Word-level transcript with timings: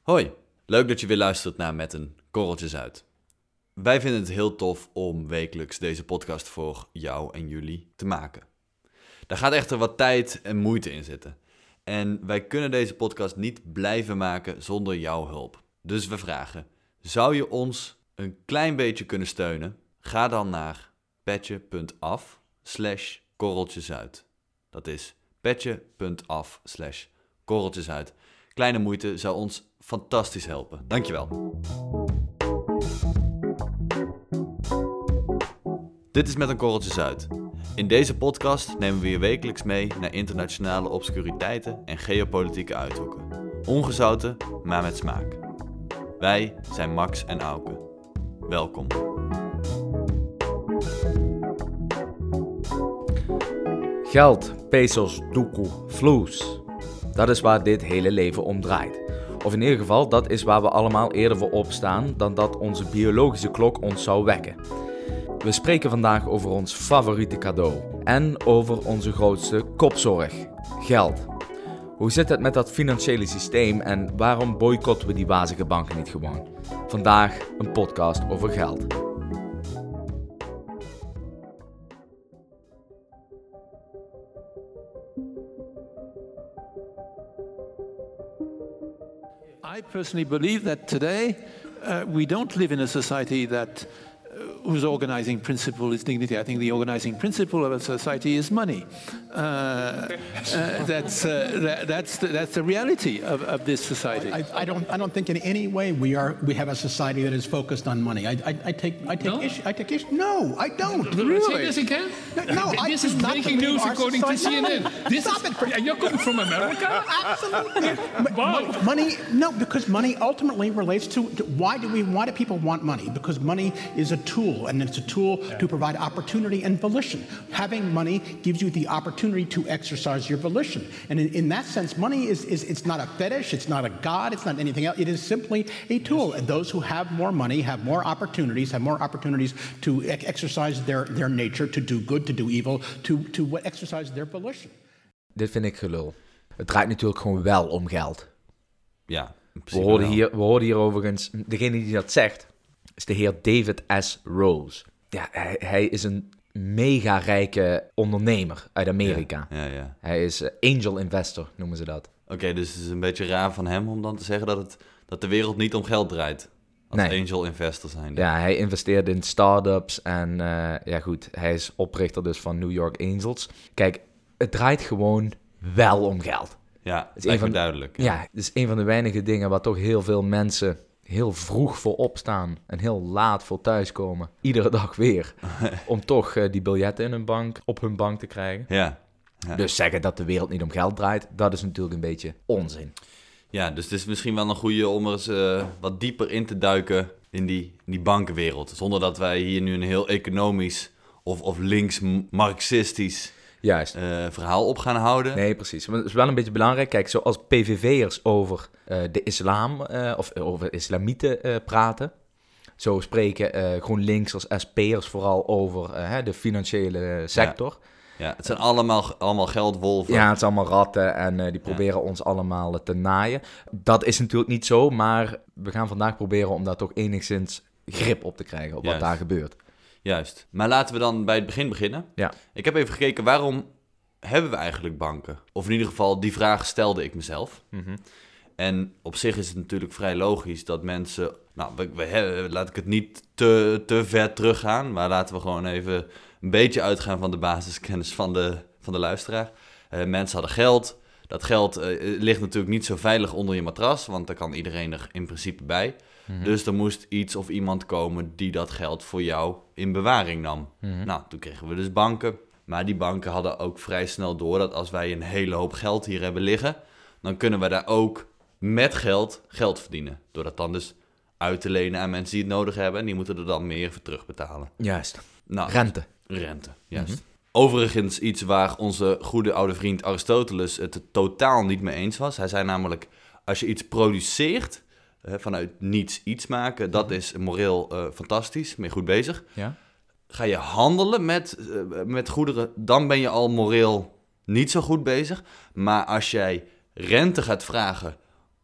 Hoi, 0.00 0.32
leuk 0.66 0.88
dat 0.88 1.00
je 1.00 1.06
weer 1.06 1.16
luistert 1.16 1.56
naar 1.56 1.74
Met 1.74 1.92
een 1.92 2.16
Korreltje 2.30 2.68
Zuid. 2.68 3.04
Wij 3.72 4.00
vinden 4.00 4.20
het 4.20 4.28
heel 4.28 4.56
tof 4.56 4.88
om 4.92 5.28
wekelijks 5.28 5.78
deze 5.78 6.04
podcast 6.04 6.48
voor 6.48 6.88
jou 6.92 7.34
en 7.34 7.48
jullie 7.48 7.92
te 7.96 8.06
maken. 8.06 8.42
Daar 9.26 9.38
gaat 9.38 9.52
echter 9.52 9.78
wat 9.78 9.96
tijd 9.96 10.40
en 10.42 10.56
moeite 10.56 10.92
in 10.92 11.04
zitten. 11.04 11.38
En 11.84 12.26
wij 12.26 12.46
kunnen 12.46 12.70
deze 12.70 12.94
podcast 12.94 13.36
niet 13.36 13.72
blijven 13.72 14.16
maken 14.16 14.62
zonder 14.62 14.96
jouw 14.96 15.26
hulp. 15.26 15.62
Dus 15.82 16.06
we 16.06 16.18
vragen, 16.18 16.66
zou 17.00 17.34
je 17.34 17.50
ons 17.50 17.96
een 18.14 18.36
klein 18.44 18.76
beetje 18.76 19.04
kunnen 19.04 19.28
steunen? 19.28 19.76
Ga 20.00 20.28
dan 20.28 20.50
naar 20.50 20.90
petje.af 21.22 22.40
slash 22.62 23.18
korreltjesuit. 23.36 24.24
Dat 24.70 24.86
is 24.86 25.14
petje.af 25.40 26.60
slash 26.64 27.06
korreltjesuit. 27.44 28.14
Kleine 28.54 28.78
moeite 28.78 29.16
zou 29.16 29.36
ons 29.36 29.69
fantastisch 29.80 30.46
helpen. 30.46 30.84
Dankjewel. 30.86 31.58
Dit 36.12 36.28
is 36.28 36.36
Met 36.36 36.48
een 36.48 36.56
Korreltje 36.56 36.92
Zuid. 36.92 37.26
In 37.74 37.88
deze 37.88 38.16
podcast 38.16 38.78
nemen 38.78 39.00
we 39.00 39.10
je 39.10 39.18
wekelijks 39.18 39.62
mee 39.62 39.86
naar 40.00 40.14
internationale 40.14 40.88
obscuriteiten 40.88 41.82
en 41.84 41.98
geopolitieke 41.98 42.74
uithoeken. 42.74 43.20
Ongezouten, 43.66 44.36
maar 44.62 44.82
met 44.82 44.96
smaak. 44.96 45.36
Wij 46.18 46.54
zijn 46.72 46.94
Max 46.94 47.24
en 47.24 47.40
Auke. 47.40 47.78
Welkom. 48.40 48.86
Geld, 54.02 54.68
pesos, 54.68 55.20
doekoe, 55.32 55.68
vloes. 55.86 56.60
Dat 57.12 57.28
is 57.28 57.40
waar 57.40 57.62
dit 57.62 57.84
hele 57.84 58.10
leven 58.10 58.44
om 58.44 58.60
draait. 58.60 58.99
Of 59.44 59.52
in 59.52 59.62
ieder 59.62 59.78
geval, 59.78 60.08
dat 60.08 60.30
is 60.30 60.42
waar 60.42 60.62
we 60.62 60.68
allemaal 60.68 61.12
eerder 61.12 61.38
voor 61.38 61.50
opstaan 61.50 62.14
dan 62.16 62.34
dat 62.34 62.56
onze 62.56 62.84
biologische 62.84 63.50
klok 63.50 63.82
ons 63.82 64.02
zou 64.02 64.24
wekken. 64.24 64.54
We 65.38 65.52
spreken 65.52 65.90
vandaag 65.90 66.28
over 66.28 66.50
ons 66.50 66.72
favoriete 66.72 67.38
cadeau 67.38 67.72
en 68.04 68.46
over 68.46 68.86
onze 68.86 69.12
grootste 69.12 69.62
kopzorg: 69.76 70.34
geld. 70.80 71.26
Hoe 71.96 72.12
zit 72.12 72.28
het 72.28 72.40
met 72.40 72.54
dat 72.54 72.70
financiële 72.70 73.26
systeem 73.26 73.80
en 73.80 74.10
waarom 74.16 74.58
boycotten 74.58 75.08
we 75.08 75.14
die 75.14 75.26
wazige 75.26 75.64
banken 75.64 75.96
niet 75.96 76.08
gewoon? 76.08 76.46
Vandaag 76.88 77.38
een 77.58 77.72
podcast 77.72 78.22
over 78.30 78.48
geld. 78.48 79.09
I 89.80 89.82
personally 89.82 90.24
believe 90.24 90.64
that 90.64 90.86
today 90.88 91.42
uh, 91.82 92.04
we 92.06 92.26
don't 92.26 92.54
live 92.54 92.70
in 92.70 92.80
a 92.80 92.86
society 92.86 93.46
that 93.46 93.86
whose 94.64 94.84
organizing 94.84 95.40
principle 95.40 95.92
is 95.92 96.04
dignity. 96.04 96.38
I 96.38 96.42
think 96.42 96.58
the 96.60 96.70
organizing 96.72 97.16
principle 97.16 97.64
of 97.64 97.72
a 97.72 97.80
society 97.80 98.36
is 98.36 98.50
money. 98.50 98.86
Uh, 99.32 99.38
uh, 99.38 100.08
that's 100.84 101.24
uh, 101.24 101.58
that, 101.62 101.86
that's 101.88 102.18
the, 102.18 102.26
that's 102.28 102.54
the 102.54 102.62
reality 102.62 103.22
of, 103.22 103.42
of 103.42 103.64
this 103.64 103.84
society. 103.84 104.32
I, 104.32 104.44
I 104.54 104.64
don't. 104.64 104.88
I 104.90 104.96
don't 104.96 105.12
think 105.12 105.30
in 105.30 105.36
any 105.38 105.68
way 105.68 105.92
we 105.92 106.14
are. 106.14 106.36
We 106.44 106.54
have 106.54 106.68
a 106.68 106.74
society 106.74 107.22
that 107.22 107.32
is 107.32 107.46
focused 107.46 107.86
on 107.86 108.02
money. 108.02 108.26
I, 108.26 108.32
I, 108.44 108.58
I 108.66 108.72
take. 108.72 108.94
I 109.06 109.14
take 109.16 109.24
No? 109.32 109.40
issue. 109.42 109.62
I 109.64 109.72
take 109.72 109.92
issue. 109.92 110.06
No, 110.10 110.54
I 110.58 110.68
don't. 110.68 111.04
Say 111.14 111.24
Really? 111.24 111.64
this 111.66 111.76
again? 111.76 112.10
No, 112.48 112.72
I 112.78 112.90
this 112.90 113.02
do 113.02 113.08
is 113.08 113.14
not 113.22 113.32
breaking 113.32 113.58
believe 113.58 113.70
news 113.74 113.82
our 113.82 113.92
according 113.92 114.22
to 114.22 114.36
society- 114.36 114.66
CNN. 114.84 115.08
This 115.08 115.24
Stop 115.24 115.44
is, 115.44 115.50
it. 115.50 115.54
For, 115.56 115.66
and 115.66 115.84
you're 115.86 115.96
coming 115.96 116.18
from 116.18 116.38
America? 116.40 117.04
absolutely. 117.24 117.90
Wow. 118.40 118.72
Money. 118.82 119.16
No, 119.32 119.52
because 119.52 119.88
money 119.88 120.16
ultimately 120.16 120.70
relates 120.70 121.06
to, 121.08 121.28
to 121.30 121.44
why 121.44 121.76
do 121.78 121.88
we? 121.88 122.02
Why 122.02 122.26
do 122.26 122.32
people 122.32 122.58
want 122.58 122.82
money? 122.84 123.08
Because 123.10 123.38
money 123.40 123.72
is 123.96 124.12
a 124.12 124.16
tool, 124.18 124.49
and 124.68 124.82
it's 124.82 124.98
a 124.98 125.06
tool 125.14 125.36
to 125.58 125.66
provide 125.68 125.96
opportunity 125.96 126.64
and 126.64 126.80
volition. 126.80 127.20
Having 127.50 127.92
money 127.92 128.18
gives 128.42 128.60
you 128.62 128.70
the 128.70 128.86
opportunity 128.88 129.44
to 129.46 129.60
exercise 129.68 130.28
your 130.30 130.38
volition, 130.40 130.82
and 131.08 131.18
in, 131.20 131.28
in 131.34 131.48
that 131.48 131.64
sense, 131.64 131.96
money 131.96 132.26
is, 132.32 132.44
is 132.44 132.62
it's 132.64 132.84
not 132.84 133.00
a 133.00 133.06
fetish, 133.18 133.52
it's 133.54 133.68
not 133.68 133.84
a 133.84 133.90
god, 134.02 134.32
it's 134.32 134.44
not 134.44 134.58
anything 134.58 134.84
else. 134.86 134.98
It 134.98 135.08
is 135.08 135.20
simply 135.22 135.66
a 135.88 135.98
tool, 135.98 136.32
and 136.36 136.46
those 136.46 136.70
who 136.72 136.80
have 136.80 137.06
more 137.12 137.32
money 137.32 137.62
have 137.62 137.84
more 137.84 138.02
opportunities, 138.04 138.70
have 138.70 138.82
more 138.82 138.98
opportunities 139.02 139.54
to 139.80 140.02
ex- 140.04 140.24
exercise 140.24 140.82
their, 140.84 141.04
their 141.04 141.28
nature, 141.30 141.66
to 141.70 141.80
do 141.80 142.00
good, 142.00 142.26
to 142.26 142.32
do 142.32 142.48
evil, 142.50 142.80
to 143.02 143.18
to 143.32 143.44
what 143.44 143.64
exercise 143.64 144.12
their 144.12 144.26
volition. 144.30 144.70
Dit 145.34 145.50
vind 145.50 145.64
ik 145.64 145.76
gelul. 145.76 146.14
Het 146.56 146.66
draait 146.66 146.88
natuurlijk 146.88 147.20
gewoon 147.20 147.42
wel 147.42 147.66
om 147.66 147.86
geld. 147.88 148.28
Ja, 149.06 149.34
We 149.52 149.60
principe 149.60 149.84
hoorden, 149.90 150.06
wel. 150.06 150.16
hier, 150.16 150.30
we 150.30 150.36
hoorden 150.36 150.68
hier 150.68 150.76
overigens, 150.76 151.30
degene 151.32 151.70
die 151.70 151.92
dat 151.92 152.12
zegt, 152.12 152.46
is 153.00 153.04
de 153.06 153.12
heer 153.22 153.34
David 153.42 153.82
S. 153.98 154.20
Rose. 154.24 154.84
Ja, 155.08 155.28
hij, 155.30 155.56
hij 155.58 155.84
is 155.86 156.02
een 156.02 156.32
mega 156.52 157.18
rijke 157.18 157.84
ondernemer 157.94 158.66
uit 158.72 158.88
Amerika. 158.88 159.46
Ja, 159.50 159.64
ja. 159.64 159.96
Hij 160.00 160.24
is 160.24 160.40
eh, 160.40 160.74
angel 160.74 160.98
investor, 160.98 161.50
noemen 161.56 161.76
ze 161.76 161.84
dat. 161.84 162.08
Oké, 162.28 162.52
dus 162.52 162.74
het 162.74 162.82
is 162.82 162.88
een 162.88 163.00
beetje 163.00 163.26
raar 163.26 163.52
van 163.52 163.66
hem 163.66 163.88
om 163.88 164.02
dan 164.02 164.16
te 164.16 164.24
zeggen 164.24 164.46
dat, 164.46 164.56
het, 164.56 164.76
dat 165.06 165.20
de 165.20 165.28
wereld 165.28 165.56
niet 165.56 165.74
om 165.74 165.84
geld 165.84 166.08
draait. 166.08 166.48
Als 166.88 167.00
Nee. 167.00 167.20
angel 167.20 167.44
investor 167.44 167.90
zijn. 167.90 168.14
Ja, 168.14 168.38
hij 168.38 168.56
investeert 168.56 169.08
in 169.08 169.22
start-ups 169.22 170.02
en 170.02 170.40
eh, 170.40 170.74
ja 170.84 171.00
goed, 171.00 171.28
hij 171.32 171.54
is 171.54 171.72
oprichter 171.76 172.22
dus 172.22 172.40
van 172.40 172.58
New 172.58 172.70
York 172.70 173.00
Angels. 173.00 173.48
Kijk, 173.74 174.00
het 174.38 174.50
draait 174.50 174.80
gewoon 174.80 175.32
wel 175.74 176.04
om 176.06 176.20
geld. 176.20 176.56
Ja, 176.82 177.12
is 177.14 177.24
lijkt 177.24 177.24
een 177.24 177.32
me 177.32 177.38
van- 177.38 177.50
duidelijk. 177.50 177.96
Ja, 178.02 178.18
het 178.20 178.28
is 178.40 178.50
een 178.54 178.66
van 178.66 178.76
de 178.76 178.82
weinige 178.82 179.22
dingen 179.22 179.50
waar 179.50 179.60
toch 179.60 179.76
heel 179.76 180.02
veel 180.02 180.22
mensen 180.22 180.78
heel 181.10 181.32
vroeg 181.32 181.78
voor 181.78 181.94
opstaan 181.94 182.58
en 182.66 182.78
heel 182.78 183.02
laat 183.02 183.44
voor 183.44 183.60
thuiskomen. 183.60 184.30
Iedere 184.40 184.70
dag 184.70 184.96
weer. 184.96 185.34
om 185.86 186.04
toch 186.04 186.34
eh, 186.34 186.52
die 186.52 186.62
biljetten 186.62 187.04
in 187.04 187.10
hun 187.10 187.24
bank, 187.24 187.60
op 187.64 187.80
hun 187.80 187.96
bank 187.96 188.18
te 188.18 188.26
krijgen. 188.26 188.64
Ja. 188.68 189.00
Ja. 189.38 189.56
Dus 189.56 189.74
zeggen 189.74 190.02
dat 190.02 190.16
de 190.16 190.24
wereld 190.24 190.50
niet 190.50 190.62
om 190.62 190.70
geld 190.70 190.96
draait, 190.96 191.28
dat 191.36 191.52
is 191.52 191.62
natuurlijk 191.62 191.94
een 191.94 192.00
beetje 192.00 192.34
onzin. 192.46 192.92
Ja, 193.50 193.70
dus 193.70 193.84
het 193.84 193.92
is 193.92 194.04
misschien 194.04 194.34
wel 194.34 194.48
een 194.48 194.56
goede 194.56 194.88
om 194.88 195.06
er 195.06 195.12
eens 195.12 195.28
eh, 195.28 195.64
wat 195.80 196.00
dieper 196.00 196.30
in 196.30 196.46
te 196.46 196.58
duiken 196.58 197.10
in 197.30 197.46
die, 197.46 197.62
in 197.62 197.92
die 197.92 198.00
bankenwereld. 198.00 198.70
Zonder 198.70 199.00
dat 199.00 199.18
wij 199.18 199.38
hier 199.38 199.60
nu 199.60 199.74
een 199.74 199.82
heel 199.82 200.08
economisch 200.08 200.90
of, 201.22 201.40
of 201.40 201.58
links-marxistisch 201.58 203.32
Juist. 203.60 203.94
eh, 203.94 204.26
verhaal 204.30 204.66
op 204.66 204.78
gaan 204.78 204.96
houden. 204.96 205.36
Nee, 205.36 205.54
precies. 205.54 205.86
Maar 205.86 205.96
het 205.96 206.06
is 206.06 206.12
wel 206.12 206.28
een 206.28 206.34
beetje 206.34 206.50
belangrijk. 206.50 206.88
Kijk, 206.88 207.08
zoals 207.08 207.38
PVV'ers 207.48 208.24
over 208.24 208.68
eh, 208.84 208.98
de 209.12 209.22
islam 209.22 209.82
eh, 209.82 210.14
of 210.16 210.36
over 210.36 210.72
islamieten 210.72 211.62
praten. 211.64 212.12
Zo 212.76 213.00
spreken 213.00 213.80
GroenLinks 213.82 214.34
als 214.34 214.46
SP'ers 214.48 215.06
vooral 215.06 215.48
over 215.48 215.96
hè, 215.96 216.22
de 216.22 216.32
financiële 216.32 217.22
sector. 217.26 217.78
Ja, 218.18 218.34
het 218.36 218.46
zijn 218.46 218.58
allemaal, 218.58 219.14
allemaal 219.18 219.46
geldwolven. 219.46 220.14
Ja, 220.14 220.28
het 220.28 220.38
zijn 220.38 220.52
allemaal 220.52 220.72
ratten 220.72 221.14
en 221.14 221.50
die 221.50 221.60
proberen 221.60 222.02
ons 222.02 222.24
allemaal 222.24 222.82
te 222.82 222.94
naaien. 222.94 223.42
Dat 223.70 224.04
is 224.04 224.18
natuurlijk 224.18 224.50
niet 224.50 224.66
zo, 224.66 224.90
maar 224.90 225.36
we 225.54 225.70
gaan 225.70 225.88
vandaag 225.88 226.16
proberen 226.16 226.50
om 226.50 226.64
daar 226.64 226.76
toch 226.76 226.90
enigszins 226.94 227.62
grip 227.86 228.24
op 228.24 228.36
te 228.36 228.44
krijgen 228.44 228.76
op 228.76 228.84
Juist. 228.84 229.00
wat 229.00 229.08
daar 229.08 229.18
gebeurt. 229.18 229.56
Juist. 230.02 230.46
Maar 230.50 230.68
laten 230.68 230.94
we 230.94 231.00
dan 231.00 231.24
bij 231.24 231.34
het 231.34 231.46
begin 231.46 231.68
beginnen. 231.68 232.04
Ja. 232.14 232.32
Ik 232.54 232.64
heb 232.64 232.74
even 232.74 232.92
gekeken, 232.92 233.24
waarom 233.24 233.70
hebben 234.20 234.50
we 234.50 234.56
eigenlijk 234.56 234.98
banken? 234.98 235.38
Of 235.52 235.66
in 235.66 235.72
ieder 235.72 235.86
geval, 235.86 236.20
die 236.20 236.32
vraag 236.32 236.66
stelde 236.66 237.04
ik 237.04 237.14
mezelf. 237.14 237.62
Mhm. 237.68 237.96
En 238.56 238.94
op 239.02 239.16
zich 239.16 239.36
is 239.36 239.48
het 239.48 239.56
natuurlijk 239.56 239.92
vrij 239.92 240.14
logisch 240.16 240.64
dat 240.64 240.82
mensen... 240.82 241.34
Nou, 241.52 241.72
we, 241.76 241.88
we, 241.94 242.04
hebben- 242.04 242.52
laat 242.52 242.68
ik 242.68 242.76
het 242.76 242.86
niet 242.86 243.22
te, 243.34 243.82
te 243.86 244.04
ver 244.04 244.32
teruggaan... 244.32 244.92
maar 244.92 245.08
laten 245.08 245.34
we 245.34 245.40
gewoon 245.40 245.66
even 245.66 246.06
een 246.40 246.50
beetje 246.50 246.82
uitgaan 246.82 247.18
van 247.18 247.30
de 247.30 247.36
basiskennis 247.38 248.14
van 248.14 248.32
de, 248.32 248.58
van 248.80 248.92
de 248.92 248.98
luisteraar. 248.98 249.50
Eh, 249.88 250.04
mensen 250.04 250.38
hadden 250.38 250.56
geld. 250.56 250.98
Dat 251.30 251.44
geld 251.44 251.76
eh, 251.76 252.20
ligt 252.20 252.40
natuurlijk 252.40 252.72
niet 252.72 252.84
zo 252.84 252.96
veilig 252.96 253.32
onder 253.32 253.54
je 253.54 253.62
matras... 253.62 254.06
want 254.06 254.26
daar 254.26 254.36
kan 254.36 254.52
iedereen 254.52 254.92
er 254.92 255.08
in 255.12 255.26
principe 255.26 255.64
bij. 255.64 255.94
Dus 256.44 256.66
er 256.66 256.74
moest 256.74 257.06
iets 257.08 257.36
of 257.36 257.48
iemand 257.48 257.86
komen 257.86 258.32
die 258.36 258.50
dat 258.50 258.70
geld 258.70 259.04
voor 259.04 259.22
jou 259.22 259.56
in 259.74 259.92
bewaring 259.92 260.42
nam. 260.42 260.68
Nou, 261.04 261.22
toen 261.28 261.38
kregen 261.38 261.68
we 261.68 261.74
dus 261.74 261.92
banken. 261.92 262.38
Maar 262.64 262.84
die 262.86 262.94
banken 262.94 263.30
hadden 263.30 263.58
ook 263.58 263.78
vrij 263.78 264.06
snel 264.06 264.36
door 264.36 264.58
dat 264.58 264.74
als 264.74 264.90
wij 264.90 265.12
een 265.12 265.22
hele 265.22 265.54
hoop 265.54 265.72
geld 265.72 266.06
hier 266.06 266.20
hebben 266.20 266.42
liggen, 266.42 266.76
dan 267.22 267.36
kunnen 267.36 267.60
we 267.60 267.68
daar 267.68 267.86
ook 267.86 268.26
met 268.58 268.94
geld 268.94 269.42
geld 269.48 269.80
verdienen. 269.80 270.20
Door 270.30 270.44
dat 270.44 270.56
dan 270.56 270.72
dus 270.72 270.94
uit 271.36 271.60
te 271.60 271.70
lenen 271.70 272.00
aan 272.00 272.10
mensen 272.10 272.34
die 272.34 272.44
het 272.44 272.52
nodig 272.52 272.74
hebben 272.74 273.00
en 273.00 273.06
die 273.06 273.14
moeten 273.14 273.36
er 273.36 273.46
dan 273.46 273.66
meer 273.66 273.92
voor 273.92 274.02
terugbetalen. 274.02 274.70
Juist. 274.76 275.20
Nou, 275.46 275.70
Rente. 275.70 276.04
Rente, 276.26 276.70
juist. 276.86 277.22
Overigens 277.52 278.18
iets 278.18 278.42
waar 278.42 278.76
onze 278.76 279.18
goede 279.20 279.52
oude 279.52 279.74
vriend 279.74 280.02
Aristoteles 280.04 280.76
het 280.76 281.02
totaal 281.12 281.64
niet 281.64 281.80
mee 281.80 281.94
eens 281.94 282.18
was. 282.18 282.36
Hij 282.36 282.48
zei 282.48 282.64
namelijk, 282.64 283.08
als 283.44 283.60
je 283.60 283.66
iets 283.66 283.88
produceert, 283.88 284.82
vanuit 285.22 285.70
niets 285.80 286.20
iets 286.24 286.46
maken, 286.46 286.90
dat 286.90 287.10
is 287.10 287.32
moreel 287.32 287.88
eh, 287.90 288.04
fantastisch, 288.14 288.74
je 288.76 288.90
goed 288.90 289.04
bezig. 289.04 289.44
Ja? 289.52 289.76
Ga 290.28 290.44
je 290.44 290.56
handelen 290.56 291.24
met, 291.24 291.56
eh, 291.58 292.02
met 292.04 292.28
goederen, 292.28 292.70
dan 292.76 293.08
ben 293.08 293.18
je 293.18 293.28
al 293.28 293.48
moreel 293.48 294.18
niet 294.44 294.70
zo 294.70 294.80
goed 294.80 295.02
bezig. 295.04 295.42
Maar 295.72 296.04
als 296.04 296.30
jij 296.30 296.64
rente 296.94 297.42
gaat 297.42 297.64
vragen 297.64 298.16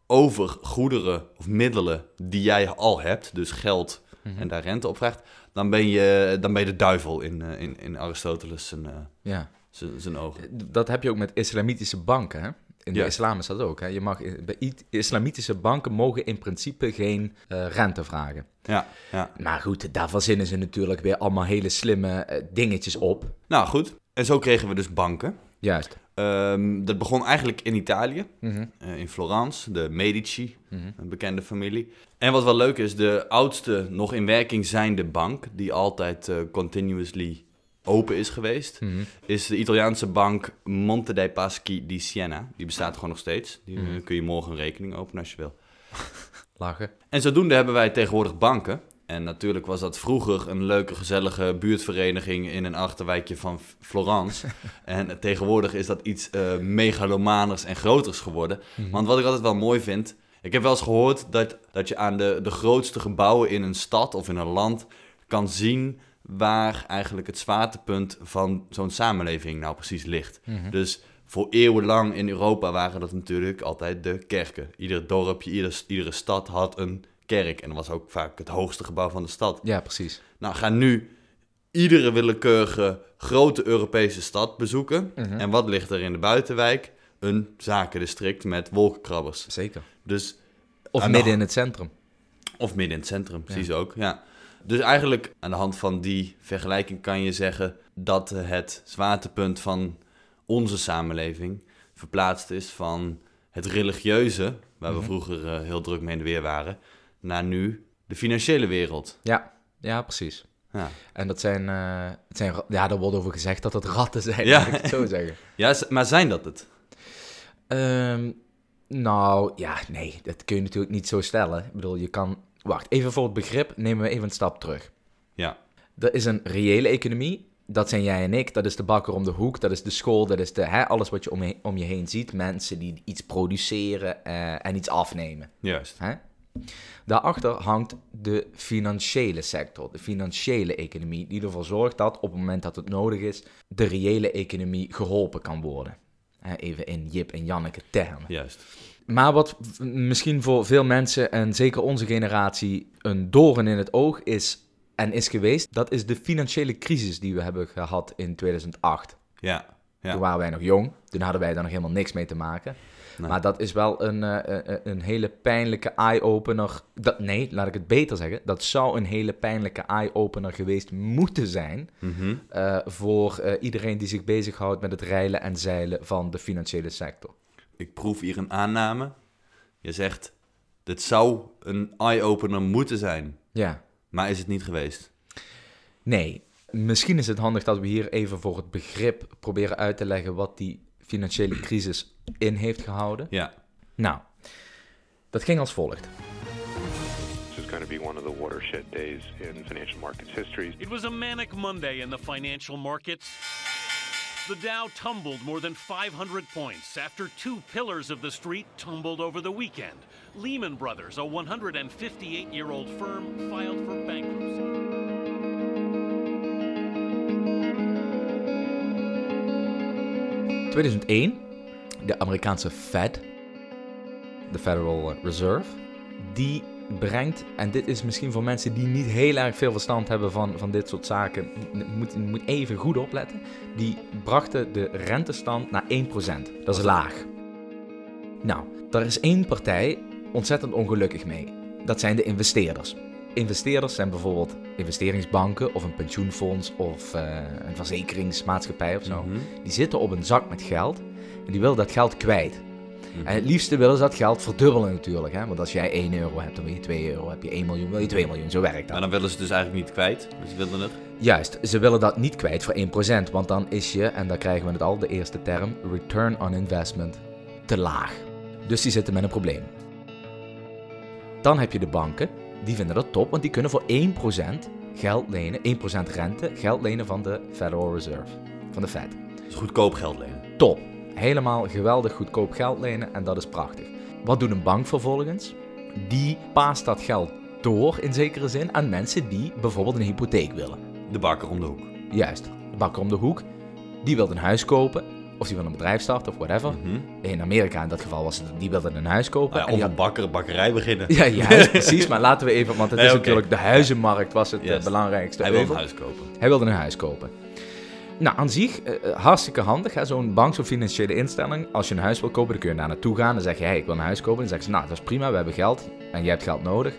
over 0.07 0.49
goederen 0.61 1.23
of 1.37 1.47
middelen 1.47 2.05
die 2.23 2.41
jij 2.41 2.69
al 2.69 3.01
hebt, 3.01 3.35
dus 3.35 3.51
geld 3.51 4.05
Mhm. 4.27 4.41
en 4.41 4.47
daar 4.47 4.63
rente 4.63 4.87
op 4.87 4.97
vraagt, 4.97 5.21
dan 5.57 5.69
ben 5.69 5.87
je, 5.87 6.37
dan 6.39 6.53
ben 6.53 6.61
je 6.65 6.71
de 6.71 6.75
duivel 6.75 7.21
in, 7.21 7.41
eh, 7.41 7.61
in, 7.61 7.79
in 7.79 7.97
Aristoteles 7.99 8.67
zijn, 8.67 8.85
eh, 8.85 8.91
Ja. 9.21 9.49
zijn, 9.69 9.91
zijn 9.97 10.17
ogen. 10.17 10.41
Dat 10.71 10.87
heb 10.87 11.03
je 11.03 11.09
ook 11.09 11.17
met 11.17 11.31
islamitische 11.33 11.97
banken. 11.97 12.41
Hè? 12.41 12.49
In 12.83 12.93
de 12.93 12.99
Ja. 12.99 13.05
islam 13.05 13.39
is 13.39 13.47
dat 13.47 13.59
ook. 13.59 13.79
Hè? 13.79 13.87
Je 13.87 14.01
mag, 14.01 14.21
bij 14.45 14.73
islamitische 14.89 15.55
banken 15.55 15.91
mogen 15.91 16.25
in 16.25 16.37
principe 16.37 16.91
geen 16.91 17.35
eh, 17.47 17.67
rente 17.67 18.03
vragen. 18.03 18.45
Ja, 18.63 18.87
ja. 19.11 19.31
Maar 19.37 19.61
goed, 19.61 19.93
daar 19.93 20.09
verzinnen 20.09 20.47
ze 20.47 20.55
natuurlijk 20.55 21.01
weer 21.01 21.17
allemaal 21.17 21.43
hele 21.45 21.69
slimme 21.69 22.43
dingetjes 22.53 22.95
op. 22.95 23.25
Nou 23.47 23.67
goed, 23.67 23.95
en 24.13 24.25
zo 24.25 24.39
kregen 24.39 24.67
we 24.67 24.75
dus 24.75 24.93
banken. 24.93 25.37
Juist. 25.59 25.97
Ehm, 26.13 26.85
dat 26.85 26.97
begon 26.97 27.25
eigenlijk 27.25 27.61
in 27.61 27.75
Italië, 27.75 28.25
Mhm. 28.39 28.65
eh, 28.79 28.97
in 28.97 29.07
Florence, 29.09 29.71
de 29.71 29.87
Medici, 29.91 30.55
een 30.69 31.09
bekende 31.09 31.41
familie. 31.41 31.91
En 32.17 32.31
wat 32.31 32.43
wel 32.43 32.55
leuk 32.55 32.77
is, 32.77 32.95
de 32.95 33.25
oudste 33.29 33.87
nog 33.89 34.13
in 34.13 34.25
werking 34.25 34.65
zijnde 34.65 35.03
bank, 35.03 35.45
die 35.51 35.73
altijd 35.73 36.27
eh, 36.27 36.35
continuously 36.51 37.43
open 37.83 38.15
is 38.15 38.29
geweest, 38.29 38.81
Mhm. 38.81 39.01
is 39.25 39.47
de 39.47 39.57
Italiaanse 39.57 40.07
bank 40.07 40.53
Monte 40.63 41.13
dei 41.13 41.29
Paschi 41.29 41.85
di 41.85 41.99
Siena. 41.99 42.51
Die 42.55 42.65
bestaat 42.65 42.93
gewoon 42.95 43.09
nog 43.09 43.17
steeds. 43.19 43.59
Die 43.65 43.79
Mhm. 43.79 43.95
eh, 43.95 44.03
kun 44.03 44.15
je 44.15 44.21
morgen 44.21 44.51
een 44.51 44.57
rekening 44.57 44.95
openen 44.95 45.19
als 45.21 45.31
je 45.31 45.37
wil. 45.37 45.55
Lachen. 46.57 46.89
En 47.09 47.21
zodoende 47.21 47.55
hebben 47.55 47.73
wij 47.73 47.89
tegenwoordig 47.89 48.37
banken. 48.37 48.81
En 49.07 49.23
natuurlijk 49.23 49.65
was 49.65 49.79
dat 49.79 49.99
vroeger 49.99 50.49
een 50.49 50.63
leuke, 50.63 50.95
gezellige 50.95 51.55
buurtvereniging 51.59 52.49
in 52.49 52.63
een 52.63 52.75
achterwijkje 52.75 53.37
van 53.37 53.59
Florence. 53.79 54.47
en 54.85 55.19
tegenwoordig 55.19 55.73
is 55.73 55.85
dat 55.85 55.99
iets 56.03 56.29
eh 56.29 56.57
megalomaners 56.57 57.65
en 57.65 57.75
groters 57.75 58.19
geworden. 58.19 58.59
Want 58.91 59.07
wat 59.07 59.19
ik 59.19 59.25
altijd 59.25 59.43
wel 59.43 59.55
mooi 59.55 59.79
vind, 59.79 60.15
ik 60.41 60.53
heb 60.53 60.61
wel 60.61 60.71
eens 60.71 60.81
gehoord 60.81 61.25
dat, 61.29 61.57
dat 61.71 61.87
je 61.87 61.97
aan 61.97 62.17
de, 62.17 62.39
de 62.43 62.51
grootste 62.51 62.99
gebouwen 62.99 63.49
in 63.49 63.63
een 63.63 63.75
stad 63.75 64.15
of 64.15 64.29
in 64.29 64.35
een 64.35 64.47
land 64.47 64.85
kan 65.27 65.49
zien 65.49 65.99
waar 66.21 66.85
eigenlijk 66.87 67.27
het 67.27 67.37
zwaartepunt 67.37 68.17
van 68.21 68.65
zo'n 68.69 68.89
samenleving 68.89 69.59
nou 69.59 69.75
precies 69.75 70.03
ligt. 70.03 70.39
Dus 70.69 71.01
voor 71.25 71.47
eeuwenlang 71.49 72.13
in 72.13 72.29
Europa 72.29 72.71
waren 72.71 72.99
dat 72.99 73.11
natuurlijk 73.11 73.61
altijd 73.61 74.03
de 74.03 74.17
kerken. 74.17 74.69
Ieder 74.77 75.07
dorpje, 75.07 75.51
ieder, 75.51 75.83
iedere 75.87 76.11
stad 76.11 76.47
had 76.47 76.79
een 76.79 77.05
kerk. 77.27 77.61
En 77.61 77.67
dat 77.67 77.77
was 77.77 77.89
ook 77.89 78.11
vaak 78.11 78.37
het 78.37 78.47
hoogste 78.47 78.83
gebouw 78.83 79.09
van 79.09 79.23
de 79.23 79.29
stad. 79.29 79.59
Ja, 79.63 79.81
precies. 79.81 80.21
Nou, 80.37 80.55
ga 80.55 80.69
nu 80.69 81.17
iedere 81.71 82.11
willekeurige 82.11 82.99
grote 83.17 83.67
Europese 83.67 84.21
stad 84.21 84.57
bezoeken. 84.57 85.11
En 85.15 85.49
wat 85.49 85.67
ligt 85.67 85.89
er 85.89 86.01
in 86.01 86.11
de 86.11 86.17
buitenwijk? 86.17 86.91
Een 87.19 87.47
zakendistrict 87.57 88.43
met 88.43 88.69
wolkenkrabbers. 88.69 89.47
Zeker. 89.47 89.81
Dus, 90.03 90.37
Of 90.91 91.01
midden 91.01 91.21
hand- 91.21 91.33
in 91.33 91.39
het 91.39 91.51
centrum. 91.51 91.89
of 92.57 92.75
midden 92.75 92.93
in 92.93 92.99
het 92.99 93.07
centrum, 93.07 93.43
precies 93.43 93.71
ook. 93.71 93.93
Ja. 93.95 94.23
Dus 94.63 94.79
eigenlijk 94.79 95.33
aan 95.39 95.49
de 95.49 95.55
hand 95.57 95.77
van 95.77 96.01
die 96.01 96.35
vergelijking 96.39 97.01
kan 97.01 97.21
je 97.21 97.31
zeggen 97.31 97.75
dat 97.93 98.29
het 98.29 98.81
zwaartepunt 98.85 99.59
van 99.59 99.97
onze 100.45 100.77
samenleving 100.77 101.63
verplaatst 101.95 102.51
is 102.51 102.69
van 102.69 103.19
het 103.51 103.65
religieuze, 103.65 104.53
waar 104.77 104.95
we 104.95 105.01
vroeger 105.01 105.47
eh, 105.47 105.61
heel 105.61 105.81
druk 105.81 106.01
mee 106.01 106.11
in 106.11 106.17
de 106.17 106.23
weer 106.23 106.41
waren, 106.41 106.77
naar 107.19 107.43
nu 107.43 107.85
de 108.05 108.15
financiële 108.15 108.67
wereld. 108.67 109.19
Ja, 109.23 109.53
ja 109.79 110.01
precies. 110.01 110.45
Ja, 110.71 110.89
En 111.13 111.27
dat 111.27 111.39
zijn, 111.39 111.69
eh, 111.69 112.09
het 112.27 112.37
zijn, 112.37 112.53
ja, 112.69 112.87
daar 112.87 112.97
wordt 112.97 113.17
over 113.17 113.31
gezegd 113.31 113.61
dat 113.61 113.73
het 113.73 113.85
ratten 113.85 114.21
zijn, 114.21 114.47
Ja. 114.47 114.65
ik 114.67 114.73
het 114.73 114.89
zo 114.89 115.05
zeggen. 115.05 115.35
ja 115.55 115.75
maar 115.89 116.05
zijn 116.05 116.29
dat 116.29 116.45
het? 116.45 116.67
Ehm, 117.67 118.31
nou, 118.87 119.51
ja, 119.55 119.77
nee, 119.91 120.19
dat 120.23 120.45
kun 120.45 120.55
je 120.55 120.61
natuurlijk 120.61 120.93
niet 120.93 121.07
zo 121.07 121.21
stellen. 121.21 121.63
Ik 121.65 121.73
bedoel, 121.73 121.95
je 121.95 122.07
kan... 122.07 122.41
Wacht, 122.61 122.85
even 122.91 123.11
voor 123.11 123.23
het 123.23 123.33
begrip 123.33 123.73
nemen 123.77 124.03
we 124.03 124.09
even 124.09 124.23
een 124.23 124.29
stap 124.29 124.59
terug. 124.59 124.91
Ja, 125.33 125.57
Er 125.99 126.13
is 126.13 126.25
een 126.25 126.39
reële 126.43 126.87
economie. 126.87 127.45
Dat 127.65 127.89
zijn 127.89 128.03
jij 128.03 128.23
en 128.23 128.33
ik. 128.33 128.53
Dat 128.53 128.65
is 128.65 128.75
de 128.75 128.83
bakker 128.83 129.13
om 129.13 129.23
de 129.23 129.31
hoek. 129.31 129.59
Dat 129.59 129.71
is 129.71 129.83
de 129.83 129.89
school. 129.89 130.25
Dat 130.25 130.39
is 130.39 130.53
de, 130.53 130.65
hè, 130.65 130.87
alles 130.87 131.09
wat 131.09 131.23
je 131.23 131.31
om 131.31 131.43
je, 131.43 131.55
om 131.61 131.77
je 131.77 131.83
heen 131.83 132.07
ziet. 132.07 132.33
Mensen 132.33 132.79
die 132.79 133.01
iets 133.05 133.21
produceren 133.21 134.25
eh, 134.25 134.65
en 134.65 134.75
iets 134.75 134.89
afnemen. 134.89 135.51
juist. 135.59 135.97
Hè? 135.99 136.13
Daarachter 137.05 137.51
hangt 137.51 137.95
de 138.11 138.47
financiële 138.53 139.41
sector, 139.41 139.89
de 139.91 139.99
financiële 139.99 140.75
economie, 140.75 141.27
die 141.27 141.41
ervoor 141.41 141.65
zorgt 141.65 141.97
dat 141.97 142.19
op 142.19 142.31
het 142.31 142.39
moment 142.39 142.63
dat 142.63 142.75
het 142.75 142.89
nodig 142.89 143.19
is, 143.19 143.43
de 143.67 143.83
reële 143.83 144.31
economie 144.31 144.93
geholpen 144.93 145.41
kan 145.41 145.61
worden. 145.61 145.97
Even 146.57 146.85
in 146.85 147.07
Jip 147.07 147.31
en 147.31 147.45
Janneke 147.45 147.81
termen. 147.89 148.25
Juist. 148.27 148.65
Maar 149.05 149.33
wat 149.33 149.57
misschien 149.79 150.41
voor 150.41 150.65
veel 150.65 150.83
mensen 150.83 151.31
en 151.31 151.53
zeker 151.53 151.81
onze 151.81 152.05
generatie 152.05 152.91
een 153.01 153.31
doorn 153.31 153.67
in 153.67 153.77
het 153.77 153.93
oog 153.93 154.23
is 154.23 154.59
en 154.95 155.13
is 155.13 155.27
geweest, 155.27 155.73
dat 155.73 155.91
is 155.91 156.05
de 156.05 156.15
financiële 156.15 156.77
crisis 156.77 157.19
die 157.19 157.35
we 157.35 157.41
hebben 157.41 157.67
gehad 157.67 158.13
in 158.15 158.35
2008. 158.35 159.17
Ja, 159.39 159.65
Toen 160.01 160.11
ja. 160.11 160.17
waren 160.17 160.37
wij 160.37 160.49
nog 160.49 160.61
jong, 160.61 160.91
toen 161.09 161.21
hadden 161.21 161.41
wij 161.41 161.53
daar 161.53 161.63
nog 161.63 161.71
helemaal 161.71 161.91
niks 161.91 162.11
mee 162.11 162.25
te 162.25 162.35
maken. 162.35 162.75
Nee. 163.19 163.29
Maar 163.29 163.41
dat 163.41 163.59
is 163.59 163.71
wel 163.71 164.03
een, 164.03 164.23
eh, 164.23 164.57
eh, 164.75 164.79
een 164.83 165.01
hele 165.01 165.29
pijnlijke 165.29 165.89
eye-opener. 165.89 166.81
Dat- 166.93 167.19
Nee, 167.19 167.47
laat 167.51 167.67
ik 167.67 167.73
het 167.73 167.87
beter 167.87 168.17
zeggen. 168.17 168.41
Dat 168.45 168.63
zou 168.63 168.97
een 168.97 169.05
hele 169.05 169.33
pijnlijke 169.33 169.81
eye-opener 169.81 170.53
geweest 170.53 170.91
moeten 170.91 171.47
zijn. 171.47 171.89
Mhm. 171.99 172.35
eh, 172.49 172.77
voor 172.85 173.37
eh, 173.37 173.53
iedereen 173.63 173.97
die 173.97 174.07
zich 174.07 174.23
bezighoudt 174.23 174.81
met 174.81 174.91
het 174.91 175.01
reilen 175.01 175.41
en 175.41 175.55
zeilen 175.55 176.05
van 176.05 176.31
de 176.31 176.37
financiële 176.37 176.89
sector. 176.89 177.33
Ik 177.77 177.93
proef 177.93 178.19
hier 178.19 178.37
een 178.37 178.51
aanname. 178.51 179.11
Je 179.81 179.91
zegt, 179.91 180.33
dit 180.83 181.01
zou 181.01 181.41
een 181.59 181.93
eye-opener 181.97 182.61
moeten 182.61 182.97
zijn, 182.97 183.37
Ja. 183.51 183.83
maar 184.09 184.29
is 184.29 184.37
het 184.39 184.47
niet 184.47 184.63
geweest? 184.63 185.11
Nee, 186.03 186.43
misschien 186.71 187.17
is 187.17 187.27
het 187.27 187.37
handig 187.37 187.63
dat 187.63 187.79
we 187.79 187.87
hier 187.87 188.09
even 188.11 188.39
voor 188.39 188.57
het 188.57 188.71
begrip 188.71 189.35
proberen 189.39 189.77
uit 189.77 189.97
te 189.97 190.05
leggen 190.05 190.35
wat 190.35 190.57
die 190.57 190.85
financiële 190.99 191.59
crisis 191.59 192.16
in 192.37 192.55
heeft 192.55 192.81
gehouden. 192.81 193.27
Ja, 193.29 193.53
Nou, 193.95 194.19
dat 195.29 195.43
ging 195.43 195.59
als 195.59 195.73
volgt. 195.73 196.09
This 197.49 197.65
is 197.65 197.69
going 197.69 197.83
to 197.83 197.89
be 197.89 198.01
one 198.01 198.17
of 198.19 198.23
the 198.23 198.41
watershed 198.41 198.83
days 198.91 199.23
in 199.39 199.65
financial 199.65 199.99
markets 199.99 200.31
history. 200.31 200.75
It 200.77 200.87
was 200.87 201.03
a 201.03 201.09
manic 201.09 201.55
Monday 201.55 201.99
in 201.99 202.09
the 202.09 202.17
financial 202.17 202.77
markets. 202.77 203.29
The 204.47 204.55
Dow 204.61 204.87
tumbled 204.93 205.41
more 205.41 205.59
than 205.59 205.73
500 205.75 206.45
points 206.53 206.97
after 206.97 207.29
two 207.37 207.61
pillars 207.73 208.09
of 208.11 208.21
the 208.21 208.31
street 208.31 208.65
tumbled 208.77 209.19
over 209.19 209.41
the 209.41 209.51
weekend. 209.51 209.99
Lehman 210.35 210.75
Brothers, 210.75 211.17
a 211.17 211.25
158 211.25 212.53
year 212.53 212.71
old 212.71 212.89
firm, 212.89 213.49
filed 213.49 213.85
for 213.85 214.05
bankruptcy. 214.05 214.63
2001, 220.71 221.46
de 222.07 222.19
Amerikaanse 222.19 222.69
Fed, 222.69 223.19
de 224.51 224.59
Federal 224.59 225.13
Reserve, 225.23 225.69
die 226.33 226.63
brengt, 226.99 227.43
en 227.55 227.71
dit 227.71 227.87
is 227.87 228.03
misschien 228.03 228.31
voor 228.31 228.43
mensen 228.43 228.73
die 228.73 228.87
niet 228.87 229.05
heel 229.05 229.35
erg 229.35 229.55
veel 229.55 229.71
verstand 229.71 230.07
hebben 230.07 230.31
van, 230.31 230.53
van 230.57 230.71
dit 230.71 230.89
soort 230.89 231.05
zaken, 231.05 231.49
moet, 231.97 232.15
moet 232.15 232.45
even 232.45 232.75
goed 232.75 232.97
opletten, 232.97 233.41
die 233.75 233.97
brachten 234.23 234.73
de 234.73 234.89
rentestand 234.91 235.71
naar 235.71 235.83
1%. 235.83 235.85
Dat 236.65 236.77
is 236.77 236.83
laag. 236.83 237.25
Nou, 238.41 238.63
daar 238.89 239.05
is 239.05 239.19
één 239.19 239.45
partij 239.45 239.97
ontzettend 240.31 240.73
ongelukkig 240.73 241.25
mee. 241.25 241.53
Dat 241.85 241.99
zijn 241.99 242.15
de 242.15 242.23
investeerders. 242.23 242.95
Investeerders 243.33 243.95
zijn 243.95 244.09
bijvoorbeeld 244.09 244.55
investeringsbanken 244.77 245.73
of 245.73 245.83
een 245.83 245.95
pensioenfonds 245.95 246.73
of 246.77 247.13
eh, 247.13 247.37
een 247.67 247.75
verzekeringsmaatschappij 247.75 248.95
of 248.95 249.03
zo. 249.03 249.23
Mhm. 249.23 249.37
Die 249.63 249.71
zitten 249.71 249.99
op 249.99 250.11
een 250.11 250.23
zak 250.23 250.49
met 250.49 250.61
geld 250.61 250.99
en 251.45 251.51
die 251.51 251.61
willen 251.61 251.77
dat 251.77 251.91
geld 251.91 252.17
kwijt. 252.17 252.61
En 253.23 253.35
het 253.35 253.45
liefste 253.45 253.77
willen 253.77 253.95
ze 253.95 254.01
dat 254.01 254.15
geld 254.15 254.41
verdubbelen 254.41 254.93
natuurlijk. 254.93 255.33
Hè? 255.33 255.45
Want 255.45 255.59
als 255.59 255.71
jij 255.71 255.91
1 255.91 256.13
euro 256.13 256.39
hebt, 256.39 256.55
dan 256.55 256.65
wil 256.65 256.73
je 256.73 256.79
2 256.79 257.11
euro. 257.11 257.29
Heb 257.29 257.43
je 257.43 257.49
1 257.49 257.65
miljoen, 257.65 257.89
wil 257.89 257.99
je 257.99 258.05
2 258.05 258.27
miljoen. 258.27 258.51
Zo 258.51 258.61
werkt 258.61 258.81
dat. 258.81 258.89
maar 258.89 259.01
dan 259.01 259.09
willen 259.09 259.29
ze 259.29 259.35
het 259.35 259.47
dus 259.47 259.49
eigenlijk 259.49 259.85
niet 259.85 259.93
kwijt. 259.93 260.27
Dus 260.41 260.49
ze 260.49 260.55
willen 260.55 260.79
het. 260.79 260.91
Juist, 261.17 261.59
ze 261.63 261.79
willen 261.79 261.99
dat 261.99 262.17
niet 262.17 262.35
kwijt 262.35 262.63
voor 262.63 262.75
1%. 263.27 263.31
Want 263.31 263.47
dan 263.47 263.65
is 263.69 263.93
je, 263.93 264.05
en 264.05 264.27
daar 264.27 264.37
krijgen 264.37 264.65
we 264.65 264.71
het 264.71 264.81
al, 264.81 264.97
de 264.97 265.07
eerste 265.07 265.41
term, 265.41 265.75
return 265.91 266.39
on 266.39 266.53
investment, 266.53 267.19
te 267.65 267.77
laag. 267.77 268.13
Dus 268.67 268.81
die 268.81 268.91
zitten 268.91 269.13
met 269.13 269.23
een 269.23 269.29
probleem. 269.29 269.63
Dan 271.41 271.59
heb 271.59 271.71
je 271.71 271.79
de 271.79 271.87
banken, 271.87 272.29
die 272.63 272.75
vinden 272.75 272.95
dat 272.95 273.11
top, 273.11 273.29
want 273.29 273.41
die 273.41 273.51
kunnen 273.51 273.71
voor 273.71 273.83
1% 273.87 274.69
geld 274.95 275.25
lenen, 275.29 275.59
1% 275.59 276.13
rente, 276.13 276.51
geld 276.55 276.81
lenen 276.81 277.05
van 277.05 277.21
de 277.21 277.39
Federal 277.51 277.93
Reserve, 277.93 278.31
van 278.71 278.81
de 278.81 278.87
Fed. 278.87 279.07
Dus 279.45 279.55
goedkoop 279.55 279.93
geld 279.93 280.17
lenen. 280.17 280.41
Top. 280.57 280.79
Helemaal 281.15 281.67
geweldig 281.67 282.13
goedkoop 282.13 282.51
geld 282.51 282.79
lenen 282.79 283.13
en 283.13 283.23
dat 283.23 283.37
is 283.37 283.47
prachtig. 283.47 283.85
Wat 284.23 284.39
doet 284.39 284.51
een 284.51 284.63
bank 284.63 284.87
vervolgens? 284.87 285.53
Die 286.07 286.37
paast 286.53 286.85
dat 286.85 287.01
geld 287.01 287.31
door 287.61 287.99
in 287.99 288.13
zekere 288.13 288.47
zin 288.47 288.73
aan 288.73 288.89
mensen 288.89 289.29
die 289.29 289.53
bijvoorbeeld 289.61 289.95
een 289.95 290.01
hypotheek 290.01 290.51
willen. 290.51 290.79
De 291.11 291.19
bakker 291.19 291.49
om 291.49 291.59
de 291.59 291.65
hoek. 291.65 291.79
Juist, 292.11 292.43
de 292.43 292.77
bakker 292.77 293.01
om 293.01 293.09
de 293.09 293.15
hoek, 293.15 293.41
die 294.03 294.15
wil 294.15 294.31
een 294.31 294.37
huis 294.37 294.65
kopen 294.65 295.03
of 295.37 295.47
die 295.47 295.55
willen 295.55 295.71
een 295.71 295.77
bedrijf 295.77 296.01
starten 296.01 296.31
of 296.31 296.37
whatever. 296.37 296.73
In 297.21 297.41
Amerika 297.41 297.83
in 297.83 297.89
dat 297.89 298.01
geval 298.01 298.23
was 298.23 298.37
het, 298.37 298.45
die 298.57 298.69
wilden 298.69 298.95
een 298.95 299.05
huis 299.05 299.29
kopen. 299.29 299.59
Mhm. 299.59 299.67
En 299.67 299.73
of 299.73 299.79
die 299.79 299.89
een 299.89 299.95
bakker, 299.95 300.29
bakkerij 300.29 300.73
beginnen. 300.73 301.05
ja, 301.13 301.27
juist, 301.27 301.71
precies. 301.79 302.07
Maar 302.07 302.19
laten 302.19 302.47
we 302.47 302.53
even, 302.53 302.75
want 302.77 302.89
het 302.91 302.99
Nee, 302.99 303.09
is 303.09 303.13
natuurlijk 303.15 303.49
de 303.49 303.55
huizenmarkt 303.55 304.33
was 304.33 304.51
het 304.51 304.61
eh, 304.61 304.67
Yes. 304.67 304.83
belangrijkste. 304.83 305.41
Hij 305.43 305.51
wil 305.51 305.61
een 305.61 305.75
huis 305.75 305.93
kopen. 305.93 306.23
Hij 306.39 306.47
wilde 306.47 306.65
een 306.65 306.71
huis 306.71 306.95
kopen. 306.95 307.29
Nou, 308.19 308.37
aan 308.37 308.49
zich 308.49 308.81
eh, 308.81 308.93
eh, 308.93 309.15
hartstikke 309.15 309.61
handig. 309.61 309.93
hè, 309.93 310.05
Zo'n 310.05 310.33
bank, 310.33 310.55
zo'n 310.55 310.65
financiële 310.65 311.15
instelling. 311.15 311.67
Als 311.71 311.87
je 311.87 311.95
een 311.95 312.01
huis 312.01 312.19
wil 312.19 312.29
kopen, 312.29 312.51
dan 312.51 312.59
kun 312.59 312.69
je 312.69 312.75
daar 312.75 312.87
naartoe 312.87 313.15
gaan. 313.15 313.33
Dan 313.33 313.43
zeg 313.43 313.57
je, 313.57 313.63
hey, 313.65 313.77
ik 313.77 313.85
wil 313.85 313.93
een 313.95 313.99
huis 314.01 314.21
kopen. 314.21 314.39
Dan 314.39 314.47
zeggen 314.47 314.65
ze, 314.65 314.71
nou, 314.71 314.83
dat 314.87 314.97
is 314.97 315.03
prima, 315.03 315.29
we 315.29 315.35
hebben 315.35 315.53
geld. 315.53 315.89
En 316.11 316.21
jij 316.21 316.29
hebt 316.31 316.43
geld 316.43 316.63
nodig. 316.63 316.93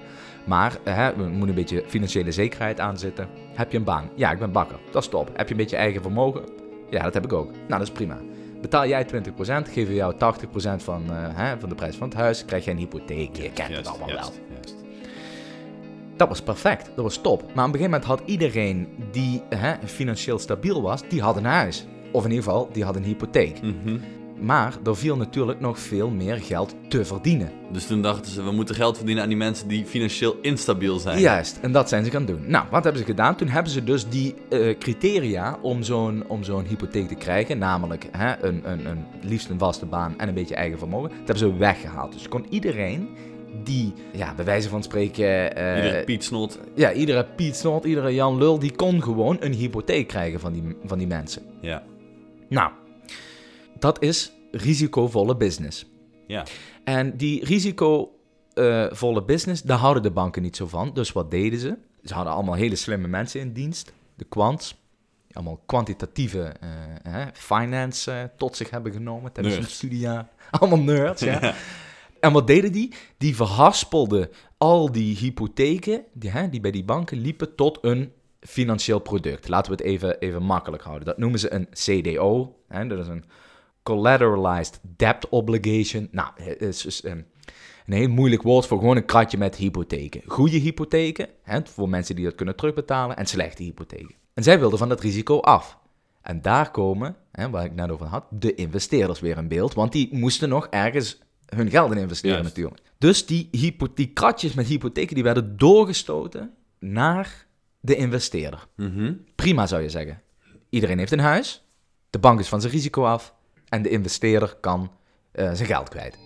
Maar 0.45 0.76
hè, 0.85 1.16
we 1.16 1.23
moeten 1.23 1.49
een 1.49 1.54
beetje 1.54 1.83
financiële 1.87 2.33
zekerheid 2.33 2.80
aanzitten. 2.80 3.28
Heb 3.54 3.73
je 3.73 3.78
een 3.78 3.85
baan? 3.85 4.11
Ja, 4.14 4.30
ik 4.33 4.38
ben 4.38 4.52
bakker. 4.52 4.76
Dat 4.90 5.02
is 5.02 5.09
top. 5.09 5.30
Heb 5.35 5.47
je 5.47 5.54
een 5.54 5.61
beetje 5.61 5.76
eigen 5.76 6.02
vermogen? 6.02 6.42
Ja, 6.90 7.02
dat 7.02 7.14
heb 7.14 7.25
ik 7.25 7.33
ook. 7.33 7.50
Nou, 7.50 7.68
dat 7.68 7.80
is 7.80 7.90
prima. 7.90 8.18
Betaal 8.61 8.87
jij 8.87 9.04
20%, 9.07 9.09
geven 9.68 9.87
we 9.88 9.95
jou 9.95 10.14
80% 10.14 10.83
van, 10.83 11.02
eh, 11.11 11.16
hè, 11.33 11.59
van 11.59 11.68
de 11.68 11.75
prijs 11.75 11.97
van 11.97 12.09
het 12.09 12.16
huis. 12.16 12.45
Krijg 12.45 12.64
jij 12.64 12.73
een 12.73 12.78
hypotheek. 12.78 13.37
Je 13.37 13.42
kent 13.42 13.59
het 13.59 13.68
Juist, 13.68 13.88
allemaal 13.88 14.07
wel. 14.07 14.16
juist. 14.16 14.76
Dat 16.16 16.28
was 16.28 16.42
perfect, 16.42 16.90
dat 16.95 17.04
was 17.04 17.16
top. 17.16 17.40
Maar 17.40 17.49
op 17.50 17.57
een 17.57 17.62
gegeven 17.80 17.90
moment 17.90 18.04
had 18.04 18.23
iedereen 18.25 18.88
die 19.11 19.42
hè, 19.49 19.75
financieel 19.85 20.38
stabiel 20.38 20.83
was, 20.83 21.02
die 21.09 21.21
had 21.23 21.37
een 21.37 21.45
huis. 21.45 21.87
Of 22.12 22.25
in 22.25 22.30
ieder 22.30 22.45
geval, 22.45 22.68
die 22.73 22.85
had 22.85 22.97
een 22.97 23.02
hypotheek. 23.04 23.62
Mhm. 23.62 23.99
Maar 24.40 24.75
er 24.85 24.97
viel 24.97 25.16
natuurlijk 25.16 25.61
nog 25.61 25.78
veel 25.78 26.11
meer 26.11 26.37
geld 26.37 26.75
te 26.88 27.04
verdienen. 27.04 27.50
Dus 27.73 27.87
toen 27.87 28.02
dachten 28.02 28.33
ze, 28.33 28.42
we 28.42 28.50
moeten 28.50 28.75
geld 28.75 28.97
verdienen 28.97 29.23
aan 29.23 29.28
die 29.28 29.38
mensen 29.38 29.68
die 29.68 29.85
financieel 29.87 30.37
instabiel 30.42 30.99
zijn. 30.99 31.21
Juist, 31.21 31.59
en 31.61 31.73
dat 31.73 31.88
zijn 31.88 32.04
ze 32.04 32.11
gaan 32.11 32.25
doen. 32.25 32.40
Nou, 32.47 32.64
wat 32.71 32.83
hebben 32.85 33.02
ze 33.02 33.09
gedaan? 33.09 33.37
Toen 33.37 33.49
hebben 33.49 33.73
ze 33.73 33.85
dus 33.85 34.09
die 34.09 34.35
eh, 34.50 34.78
criteria 34.78 35.59
om 35.62 35.83
zo'n, 35.83 36.25
om 36.26 36.45
zo'n 36.45 36.64
hypotheek 36.64 37.09
te 37.09 37.14
krijgen, 37.14 37.59
namelijk 37.59 38.09
hè, 38.11 38.45
een, 38.45 38.71
een, 38.71 38.87
een, 38.87 39.04
liefst 39.23 39.49
een 39.50 39.59
vaste 39.59 39.87
baan 39.87 40.14
en 40.18 40.28
een 40.28 40.35
beetje 40.35 40.54
eigen 40.54 40.78
vermogen, 40.78 41.09
dat 41.09 41.18
hebben 41.38 41.38
ze 41.38 41.57
weggehaald. 41.57 42.12
Dus 42.12 42.28
kon 42.28 42.47
iedereen 42.50 43.09
die, 43.64 43.92
ja, 44.12 44.35
bij 44.35 44.45
wijze 44.45 44.68
van 44.68 44.83
spreken... 44.83 45.57
eh, 45.57 45.76
Iedere 45.85 46.04
Piet 46.04 46.25
Snot. 46.25 46.59
Ja, 46.75 46.92
iedere 46.92 47.26
Piet 47.37 47.57
Snot, 47.57 47.85
iedere 47.85 48.14
Jan 48.14 48.38
Lul, 48.38 48.59
die 48.59 48.73
kon 48.76 49.02
gewoon 49.02 49.37
een 49.40 49.52
hypotheek 49.52 50.09
krijgen 50.09 50.40
van 50.40 50.52
die, 50.52 50.76
van 50.85 50.99
die 50.99 51.07
mensen. 51.07 51.42
Ja. 51.61 51.83
Nou, 52.49 52.71
dat 53.78 54.02
is 54.02 54.32
risicovolle 54.50 55.37
business. 55.37 55.87
Ja. 56.26 56.44
En 56.85 57.16
die 57.16 57.44
risicovolle 57.44 59.23
business, 59.25 59.62
daar 59.62 59.78
houden 59.78 60.02
de 60.02 60.11
banken 60.11 60.42
niet 60.42 60.56
zo 60.56 60.66
van. 60.66 60.90
Dus 60.94 61.12
wat 61.12 61.30
deden 61.30 61.58
ze? 61.58 61.76
Ze 62.04 62.14
hadden 62.14 62.32
allemaal 62.32 62.54
hele 62.54 62.76
slimme 62.76 63.08
mensen 63.08 63.40
in 63.40 63.52
dienst. 63.52 63.92
De 64.14 64.25
quants. 64.25 64.76
Allemaal 65.32 65.62
kwantitatieve 65.66 66.42
eh, 66.42 66.68
hè, 67.02 67.25
finance 67.32 68.11
eh, 68.11 68.25
tot 68.37 68.56
zich 68.56 68.70
hebben 68.70 68.92
genomen 68.92 69.32
tijdens 69.32 69.54
hun 69.54 69.64
studiejaar. 69.64 70.28
Allemaal 70.50 70.78
nerds, 70.78 71.23
ja. 71.23 71.54
En 72.20 72.32
wat 72.32 72.47
deden 72.47 72.73
die? 72.73 72.94
Die 73.18 73.37
verhaspelden 73.37 74.28
al 74.58 74.92
die 74.92 75.16
hypotheken 75.16 76.04
die, 76.12 76.30
hè, 76.30 76.49
die 76.49 76.61
bij 76.61 76.70
die 76.70 76.85
banken 76.85 77.18
liepen 77.18 77.54
tot 77.54 77.78
een 77.80 78.12
financieel 78.40 78.99
product. 78.99 79.49
Laten 79.49 79.73
we 79.73 79.76
het 79.76 79.87
even, 79.87 80.18
even 80.18 80.42
makkelijk 80.42 80.82
houden. 80.82 81.06
Dat 81.06 81.18
noemen 81.18 81.38
ze 81.38 81.52
een 81.52 81.68
CDO. 81.70 82.56
Hè, 82.68 82.87
dat 82.87 82.99
is 82.99 83.08
een 83.08 83.25
Collateralized 83.88 84.80
Debt 84.97 85.28
Obligation. 85.28 86.09
Nou, 86.11 86.28
het 86.35 86.62
is 86.62 86.83
dus 86.83 87.04
een, 87.04 87.25
een 87.87 87.92
heel 87.92 88.09
moeilijk 88.09 88.42
woord 88.42 88.66
voor 88.66 88.78
gewoon 88.78 88.97
een 88.97 89.04
kratje 89.04 89.38
met 89.38 89.57
hypotheken. 89.57 90.23
Goede 90.26 90.57
hypotheken, 90.57 91.28
hè, 91.42 91.61
voor 91.64 91.88
mensen 91.88 92.16
die 92.16 92.25
dat 92.25 92.35
kunnen 92.35 92.57
terugbetalen, 92.57 93.16
en 93.16 93.26
slechte 93.26 93.62
hypotheken. 93.62 94.14
En 94.35 94.42
zij 94.42 94.59
wilden 94.59 94.78
van 94.78 94.88
dat 94.88 95.00
risico 95.00 95.40
af. 95.40 95.78
En 96.23 96.42
daar 96.42 96.71
komen, 96.71 97.16
hè, 97.33 97.50
waar 97.50 97.64
ik 97.64 97.75
net 97.75 97.90
over 97.90 98.07
had, 98.07 98.25
de 98.30 98.54
investeerders 98.54 99.21
weer 99.21 99.37
in 99.37 99.49
beeld. 99.49 99.75
Want 99.75 99.92
die 99.92 100.16
moesten 100.16 100.49
nog 100.49 100.66
ergens 100.66 101.18
hun 101.47 101.71
geld 101.71 101.92
in 101.92 101.99
investeren 101.99 102.45
natuurlijk. 102.45 102.80
Dus 102.99 103.26
die, 103.26 103.49
hypo- 103.50 103.92
die 103.95 104.12
kratjes 104.12 104.54
met 104.54 104.66
hypotheken 104.66 105.14
die 105.14 105.25
werden 105.25 105.57
doorgestoten 105.57 106.54
naar 106.78 107.47
de 107.80 107.97
investeerder. 107.97 108.66
Mhm. 108.76 109.14
Prima 109.35 109.66
zou 109.66 109.83
je 109.83 109.90
zeggen. 109.90 110.23
Iedereen 110.68 110.99
heeft 110.99 111.12
een 111.12 111.18
huis, 111.18 111.64
de 112.11 112.18
bank 112.18 112.40
is 112.40 112.49
van 112.49 112.61
zijn 112.61 112.73
risico 112.73 113.04
af 113.04 113.37
en 113.68 113.82
de 113.82 113.88
investeerder 113.88 114.56
kan 114.60 114.90
eh, 115.32 115.52
zijn 115.52 115.68
geld 115.68 115.88
kwijt. 115.88 116.18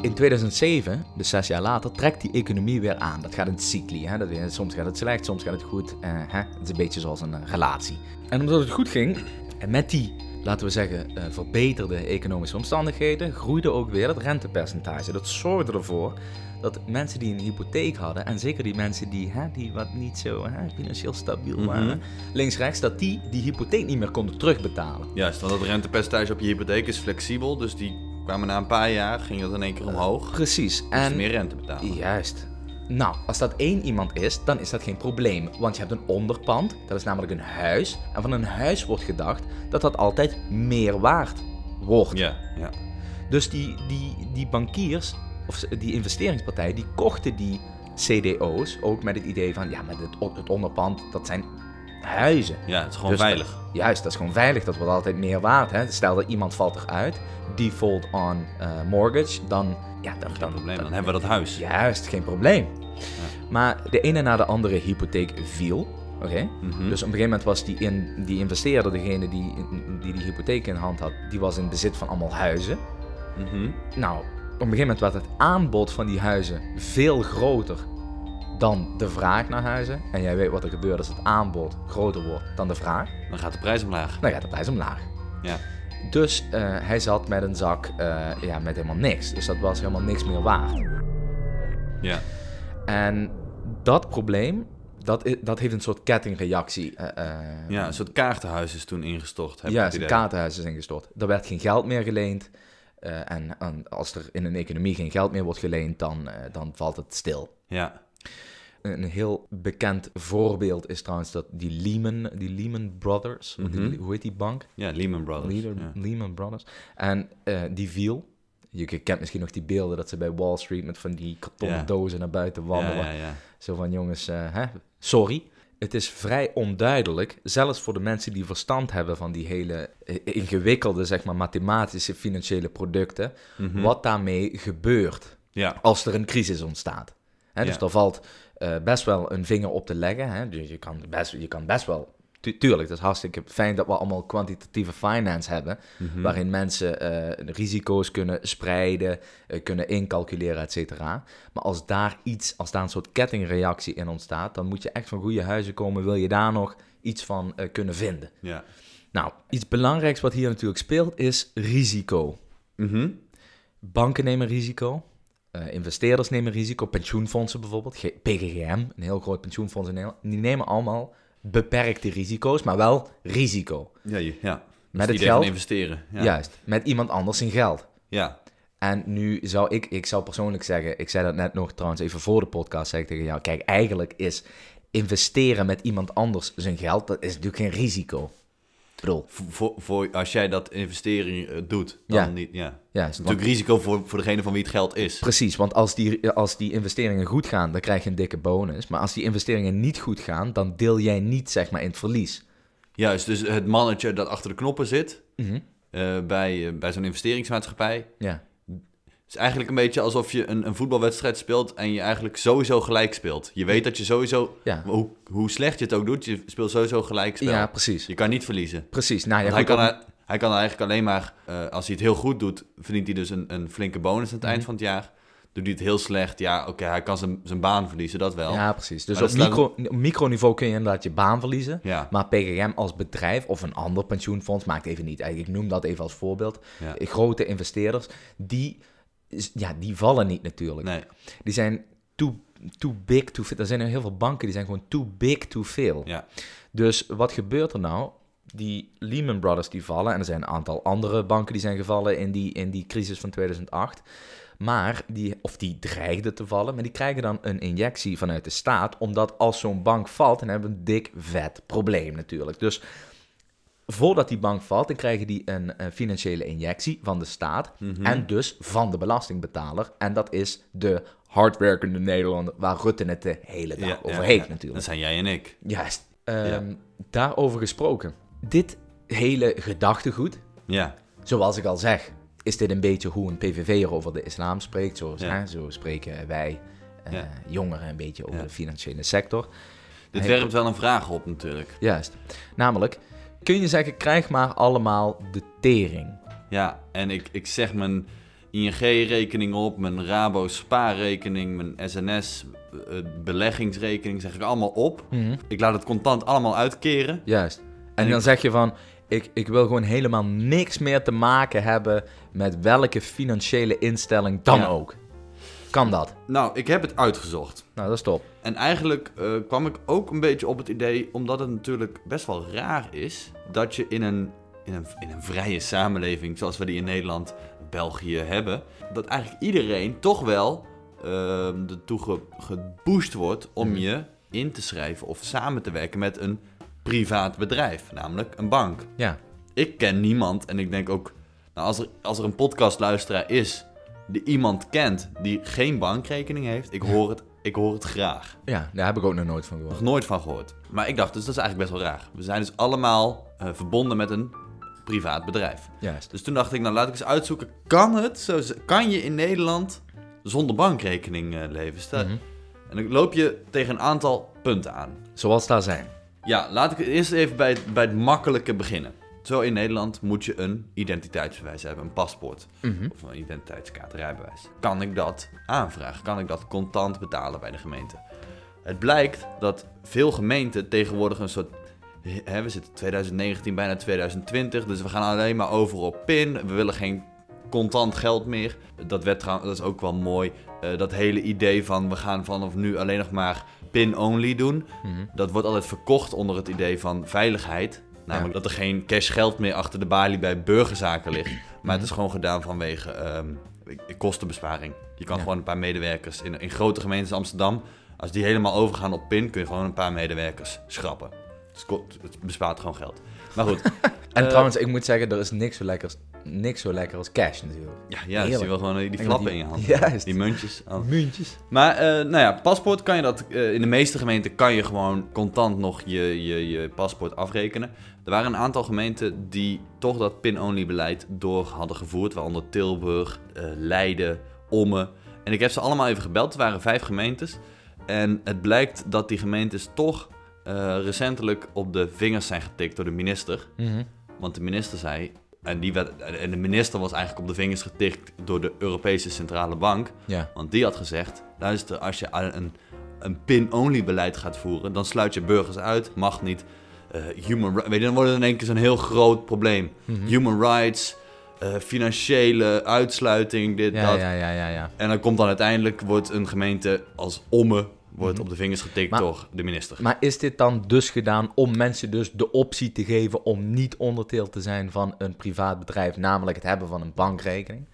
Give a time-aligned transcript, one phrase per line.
[0.00, 3.22] In 2007, dus zes jaar later, trekt die economie weer aan.
[3.22, 4.06] Dat gaat in cycli.
[4.06, 4.18] Hè?
[4.18, 5.96] Dat, eh, soms gaat het slecht, soms gaat het goed.
[6.00, 6.38] Eh, hè?
[6.38, 7.98] Het is een beetje zoals een relatie.
[8.28, 9.18] En omdat het goed ging,
[9.58, 15.12] en met die, laten we zeggen, verbeterde economische omstandigheden, groeide ook weer het rentepercentage.
[15.12, 16.18] Dat zorgde ervoor
[16.62, 20.18] dat mensen die een hypotheek hadden, en zeker die mensen die, hè, die wat niet
[20.18, 22.00] zo hè, financieel stabiel waren,
[22.32, 25.08] links-rechts, dat die die hypotheek niet meer konden terugbetalen.
[25.14, 27.56] Juist, want het rentepercentage op je hypotheek is flexibel.
[27.56, 30.30] Dus die kwamen na een paar jaar, ging dat in één keer omhoog.
[30.30, 30.78] Precies.
[30.78, 31.94] Dus En meer rente betalen.
[31.94, 32.50] Juist.
[32.88, 35.48] Nou, als dat één iemand is, dan is dat geen probleem.
[35.58, 37.98] Want je hebt een onderpand, dat is namelijk een huis.
[38.14, 41.42] En van een huis wordt gedacht dat dat altijd meer waard
[41.80, 42.18] wordt.
[42.18, 42.70] Ja, ja.
[43.30, 45.14] Dus die, die, die bankiers,
[45.46, 47.60] of die investeringspartijen, die kochten die
[47.96, 51.44] CDO's ook met het idee van, ja, met het, het onderpand, dat zijn
[52.02, 52.56] huizen.
[52.66, 53.46] ja, het is gewoon Dus veilig.
[53.46, 54.64] dat- juist, dat is gewoon veilig.
[54.64, 55.70] Dat wordt altijd meer waard.
[55.70, 55.90] Hè?
[55.90, 57.20] Stel dat iemand valt eruit,
[57.54, 59.76] default on eh, mortgage, dan...
[60.00, 61.58] Ja, dan, Geen dan, probleem, dan- dan hebben we dat huis.
[61.58, 62.66] Juist, geen probleem.
[63.50, 65.88] Maar de ene na de andere hypotheek viel.
[66.22, 66.42] Oké?
[66.42, 66.88] Mhm.
[66.88, 69.54] Dus op een gegeven moment was die, in, die investeerder, degene die,
[70.02, 72.78] die die hypotheek in hand had, die was in bezit van allemaal huizen.
[73.38, 73.70] Mhm.
[73.96, 74.24] Nou,
[74.68, 77.76] een gegeven moment werd het aanbod van die huizen veel groter
[78.58, 80.00] dan de vraag naar huizen.
[80.12, 83.10] En jij weet wat er gebeurt als het aanbod groter wordt dan de vraag.
[83.30, 84.18] Dan gaat de prijs omlaag.
[84.20, 85.00] Dan gaat de prijs omlaag.
[85.42, 85.56] Ja.
[86.10, 89.34] Dus eh, hij zat met een zak eh, ja, met helemaal niks.
[89.34, 90.88] Dus dat was helemaal niks meer waard.
[92.00, 92.20] Ja.
[92.86, 93.30] En
[93.82, 94.66] dat probleem,
[94.98, 96.96] dat, dat heeft een soort kettingreactie.
[96.96, 97.24] eh,
[97.68, 99.62] ja, een soort kaartenhuis is toen ingestort.
[99.62, 101.08] Heb het een kaartenhuis is ingestort.
[101.18, 102.50] Er werd geen geld meer geleend.
[103.02, 106.52] Eh, en, en als er in een economie geen geld meer wordt geleend, dan, eh,
[106.52, 107.56] dan valt het stil.
[107.66, 108.02] Ja.
[108.82, 113.96] Een heel bekend voorbeeld is trouwens dat die Lehman, die Lehman Brothers, die- Mhm.
[113.96, 114.66] hoe heet die bank?
[114.74, 115.54] ja, Lehman Brothers.
[115.62, 115.92] Ja.
[115.94, 116.66] Lehman Brothers.
[116.94, 118.30] En eh, die viel.
[118.70, 121.86] Je kent misschien nog die beelden dat ze bij Wall Street met van die kartonnen
[121.86, 123.04] dozen naar buiten wandelen.
[123.04, 123.34] ja, ja.
[123.58, 124.64] Zo van jongens, hè,
[124.98, 125.42] sorry.
[125.82, 130.16] Het is vrij onduidelijk, zelfs voor de mensen die verstand hebben van die hele eh,
[130.24, 133.80] ingewikkelde, zeg maar, mathematische financiële producten, Mhm.
[133.80, 135.78] wat daarmee gebeurt Ja.
[135.82, 137.14] als er een crisis ontstaat.
[137.54, 137.80] Dus Ja.
[137.80, 138.20] er valt
[138.56, 140.30] eh, best wel een vinger op te leggen.
[140.32, 140.48] Hè?
[140.48, 142.14] Dus je kan best, je kan best wel.
[142.42, 145.78] Tu- tuurlijk, het is hartstikke fijn dat we allemaal kwantitatieve finance hebben.
[145.98, 146.22] Mhm.
[146.22, 151.24] Waarin mensen eh, risico's kunnen spreiden, eh, kunnen incalculeren, et cetera.
[151.52, 155.08] Maar als daar iets, als daar een soort kettingreactie in ontstaat, dan moet je echt
[155.08, 156.04] van goede huizen komen.
[156.04, 158.30] Wil je daar nog iets van eh, kunnen vinden.
[158.40, 158.64] Ja.
[159.12, 162.38] Nou, iets belangrijks wat hier natuurlijk speelt is risico.
[162.76, 163.08] Mhm.
[163.78, 165.02] Banken nemen risico,
[165.70, 170.66] investeerders nemen risico, pensioenfondsen bijvoorbeeld, G- PGGM, een heel groot pensioenfonds in Nederland, die nemen
[170.66, 173.90] allemaal beperkte risico's, maar wel risico.
[174.04, 174.32] Ja, ja.
[174.42, 175.44] Dat Met het geld?
[175.44, 176.04] investeren.
[176.12, 176.22] Ja.
[176.22, 177.86] Juist, met iemand anders zijn geld.
[178.08, 178.40] Ja.
[178.78, 182.20] En nu zou ik, ik zou persoonlijk zeggen, ik zei dat net nog trouwens even
[182.20, 184.42] voor de podcast, zei ik tegen jou, kijk, eigenlijk is
[184.90, 188.30] investeren met iemand anders zijn geld, dat is natuurlijk geen risico.
[189.02, 192.26] Bedoel, Voor, voor, als jij dat investering eh, doet, dan Ja.
[192.26, 192.48] niet.
[192.52, 192.80] Ja.
[192.92, 195.18] Ja, is natuurlijk risico voor, voor degene van wie het geld is.
[195.18, 198.86] Precies, want als die, als die investeringen goed gaan, dan krijg je een dikke bonus.
[198.88, 201.98] Maar als die investeringen niet goed gaan, dan deel jij niet zeg maar in het
[201.98, 202.44] verlies.
[202.94, 205.58] Juist, dus het mannetje dat achter de knoppen zit Mhm.
[205.90, 208.06] eh, bij, eh, bij zo'n investeringsmaatschappij.
[208.18, 208.42] Ja,
[209.34, 213.14] is eigenlijk een beetje alsof je een, een voetbalwedstrijd speelt en je eigenlijk sowieso gelijk
[213.14, 213.50] speelt.
[213.54, 214.82] Je weet dat je sowieso, Ja.
[214.86, 217.48] hoe, hoe slecht je het ook doet, je speelt sowieso gelijk spel.
[217.48, 218.06] ja precies.
[218.06, 218.86] Je kan niet verliezen.
[218.90, 219.24] Precies.
[219.24, 219.78] Nou, ja, hij, kan,
[220.26, 223.30] hij kan eigenlijk alleen maar, eh, als hij het heel goed doet, verdient hij dus
[223.30, 224.50] een, een flinke bonus aan het Mhm.
[224.52, 225.10] eind van het jaar.
[225.52, 228.52] Doet hij het heel slecht, ja, oké, hij kan zijn, zijn baan verliezen, dat wel.
[228.52, 229.04] Ja, precies.
[229.04, 231.80] Dus Maar op, micro, microniveau kun je inderdaad je baan verliezen.
[231.82, 232.08] Ja.
[232.10, 235.20] Maar PGM als bedrijf of een ander pensioenfonds, maakt even niet.
[235.20, 236.58] Ik noem dat even als voorbeeld.
[236.80, 237.06] Ja.
[237.06, 238.78] Grote investeerders, die,
[239.54, 240.86] ja, die vallen niet natuurlijk.
[240.86, 241.02] Nee,
[241.44, 241.84] Die zijn
[242.14, 242.36] too,
[242.78, 243.60] too big to fail.
[243.60, 246.02] Er zijn heel veel banken die zijn gewoon too big to fail.
[246.04, 246.26] ja.
[246.70, 248.10] Dus wat gebeurt er nou?
[248.54, 252.18] Die Lehman Brothers die vallen, en er zijn een aantal andere banken die zijn gevallen
[252.18, 254.02] in die, in die crisis van 2008.
[254.58, 258.50] Maar die, of die dreigden te vallen, maar die krijgen dan een injectie vanuit de
[258.50, 262.58] staat, omdat als zo'n bank valt, dan hebben we een dik vet probleem natuurlijk.
[262.58, 262.82] Dus
[263.86, 267.72] voordat die bank valt, dan krijgen die een, financiële injectie van de staat
[268.02, 269.90] en dus van de belastingbetaler.
[269.98, 274.26] En dat is de hardwerkende Nederlander, waar Rutte het de hele dag Ja, over ja,
[274.26, 274.48] heeft ja.
[274.50, 274.74] natuurlijk.
[274.74, 275.56] Dat zijn jij en ik.
[275.66, 276.02] Juist.
[276.24, 276.74] Ehm,
[277.10, 278.14] Daarover gesproken.
[278.40, 282.10] Dit hele gedachtegoed, Ja, zoals ik al zeg,
[282.42, 284.98] is dit een beetje hoe een PVV'er over de islam spreekt.
[284.98, 285.38] Zo, Ja.
[285.38, 286.60] hè, zo spreken wij
[287.04, 287.28] eh, Ja.
[287.46, 288.42] jongeren een beetje over Ja.
[288.42, 289.48] de financiële sector.
[290.10, 291.76] dit werpt wel een vraag op natuurlijk.
[291.80, 292.16] Juist.
[292.56, 292.98] Namelijk,
[293.42, 296.06] kun je zeggen, krijg maar allemaal de tering.
[296.50, 298.06] Ja, en ik, ik zeg mijn
[298.50, 305.04] ING-rekening op, mijn Rabo spaarrekening, mijn SNS eh, beleggingsrekening, zeg ik allemaal op.
[305.48, 307.22] Ik laat het contant allemaal uitkeren.
[307.24, 307.58] Juist.
[307.58, 308.74] En En dan ik- zeg je van,
[309.08, 314.58] ik, ik wil gewoon helemaal niks meer te maken hebben met welke financiële instelling dan
[314.58, 314.66] Ja.
[314.66, 314.94] ook.
[315.72, 316.14] Kan dat?
[316.26, 317.64] Nou, ik heb het uitgezocht.
[317.74, 318.24] Nou, dat is top.
[318.42, 322.26] En eigenlijk eh, kwam ik ook een beetje op het idee, omdat het natuurlijk best
[322.26, 324.30] wel raar is, dat je in een,
[324.64, 327.34] in een, in een vrije samenleving, zoals we die in Nederland,
[327.70, 330.66] België hebben, dat eigenlijk iedereen toch wel
[331.04, 336.20] eh, ertoe ge, geboost wordt om je in te schrijven of samen te werken met
[336.20, 336.40] een
[336.82, 338.80] privaat bedrijf, namelijk een bank.
[338.96, 339.18] Ja.
[339.54, 341.12] Ik ken niemand en ik denk ook,
[341.54, 343.66] nou, als, er, als er een podcastluisteraar is
[344.06, 348.70] die iemand kent die geen bankrekening heeft, ik hoor het, ik hoor het graag Ja,
[348.72, 349.74] daar heb ik ook nog nooit van gehoord.
[349.74, 350.54] nog nooit van gehoord.
[350.70, 352.08] Maar ik dacht, dus dat is eigenlijk best wel raar.
[352.14, 354.30] We zijn dus allemaal eh, verbonden met een
[354.84, 355.68] privaat bedrijf.
[355.80, 356.10] Juist.
[356.10, 358.18] Dus toen dacht ik, nou laat ik eens uitzoeken, kan het?
[358.20, 359.82] Zo, kan je in Nederland
[360.22, 361.80] zonder bankrekening eh, leven?
[361.80, 362.16] Stel- Mhm.
[362.70, 364.90] En dan loop je tegen een aantal punten aan.
[365.14, 365.86] Zoals daar zijn.
[366.24, 368.92] Ja, laat ik eerst even bij het, bij het makkelijke beginnen.
[369.22, 372.46] Zo in Nederland moet je een identiteitsbewijs hebben, een paspoort.
[372.92, 374.48] Of een identiteitskaart, rijbewijs.
[374.60, 376.02] Kan ik dat aanvragen?
[376.02, 377.96] Kan ik dat contant betalen bij de gemeente?
[378.62, 381.50] Het blijkt dat veel gemeenten tegenwoordig een soort...
[382.24, 386.32] We zitten 2019, bijna 2020, dus we gaan alleen maar over op PIN.
[386.32, 387.02] We willen geen
[387.50, 388.56] contant geld meer.
[388.86, 390.32] Dat, werd trouwens, dat is ook wel mooi.
[390.60, 394.66] Eh, dat hele idee van we gaan vanaf nu alleen nog maar PIN-only doen.
[395.14, 397.82] Dat wordt altijd verkocht onder het idee van veiligheid.
[398.12, 401.30] Namelijk dat er geen cash geld meer achter de balie bij burgerzaken ligt.
[401.62, 403.34] Maar het is gewoon gedaan vanwege ehm,
[403.98, 404.74] kostenbesparing.
[404.96, 407.62] Je kan gewoon een paar medewerkers in, in grote gemeentes Amsterdam.
[407.96, 411.10] Als die helemaal overgaan op PIN, kun je gewoon een paar medewerkers schrappen.
[412.02, 413.00] Het bespaart gewoon geld.
[413.34, 413.60] Maar goed,
[414.12, 415.90] En Eh, trouwens, ik moet zeggen, er is niks zo lekker,
[416.24, 417.76] niks zo lekker als cash natuurlijk.
[417.88, 418.40] ja, dus Heerlijk.
[418.40, 419.64] je wil gewoon die, die En flappen die- in je hand.
[419.80, 420.04] Juist.
[420.04, 420.62] Die muntjes.
[420.86, 421.36] Muntjes.
[421.50, 423.24] Maar eh, nou ja, paspoort kan je dat.
[423.28, 427.70] eh, in de meeste gemeenten kan je gewoon contant nog je, je, je paspoort afrekenen.
[428.04, 432.14] Er waren een aantal gemeenten die toch dat pin-only beleid door hadden gevoerd.
[432.14, 433.20] Waaronder Tilburg,
[433.56, 434.18] Leiden,
[434.50, 434.88] Ommen.
[435.24, 436.32] En ik heb ze allemaal even gebeld.
[436.32, 437.38] Het waren vijf gemeentes.
[437.86, 440.08] En het blijkt dat die gemeentes toch
[440.44, 443.46] eh, recentelijk op de vingers zijn getikt door de minister.
[443.56, 443.82] Mhm.
[444.20, 445.12] Want de minister zei.
[445.42, 449.10] En, die werd, en de minister was eigenlijk op de vingers getikt door de Europese
[449.10, 449.90] Centrale Bank.
[450.04, 450.30] Ja.
[450.34, 452.52] Want die had gezegd: luister, als je een,
[452.98, 456.44] een pin-only beleid gaat voeren, dan sluit je burgers uit, mag niet.
[456.90, 457.68] eh, human rights.
[457.68, 459.70] Weet je, dan wordt het in één keer zo'n heel groot probleem.
[459.84, 460.06] Mhm.
[460.06, 460.96] Human rights,
[461.38, 464.00] eh, financiële uitsluiting, dit, Ja, dat.
[464.00, 464.70] ja, ja, ja, ja.
[464.76, 468.90] En dan komt dan uiteindelijk, wordt een gemeente als Omme wordt op de vingers getikt
[468.90, 469.02] Mhm.
[469.02, 469.76] Maar- door de minister.
[469.80, 473.76] Maar is dit dan dus gedaan om mensen dus de optie te geven om niet
[473.76, 477.66] onderdeel te zijn van een privaat bedrijf, namelijk het hebben van een bankrekening?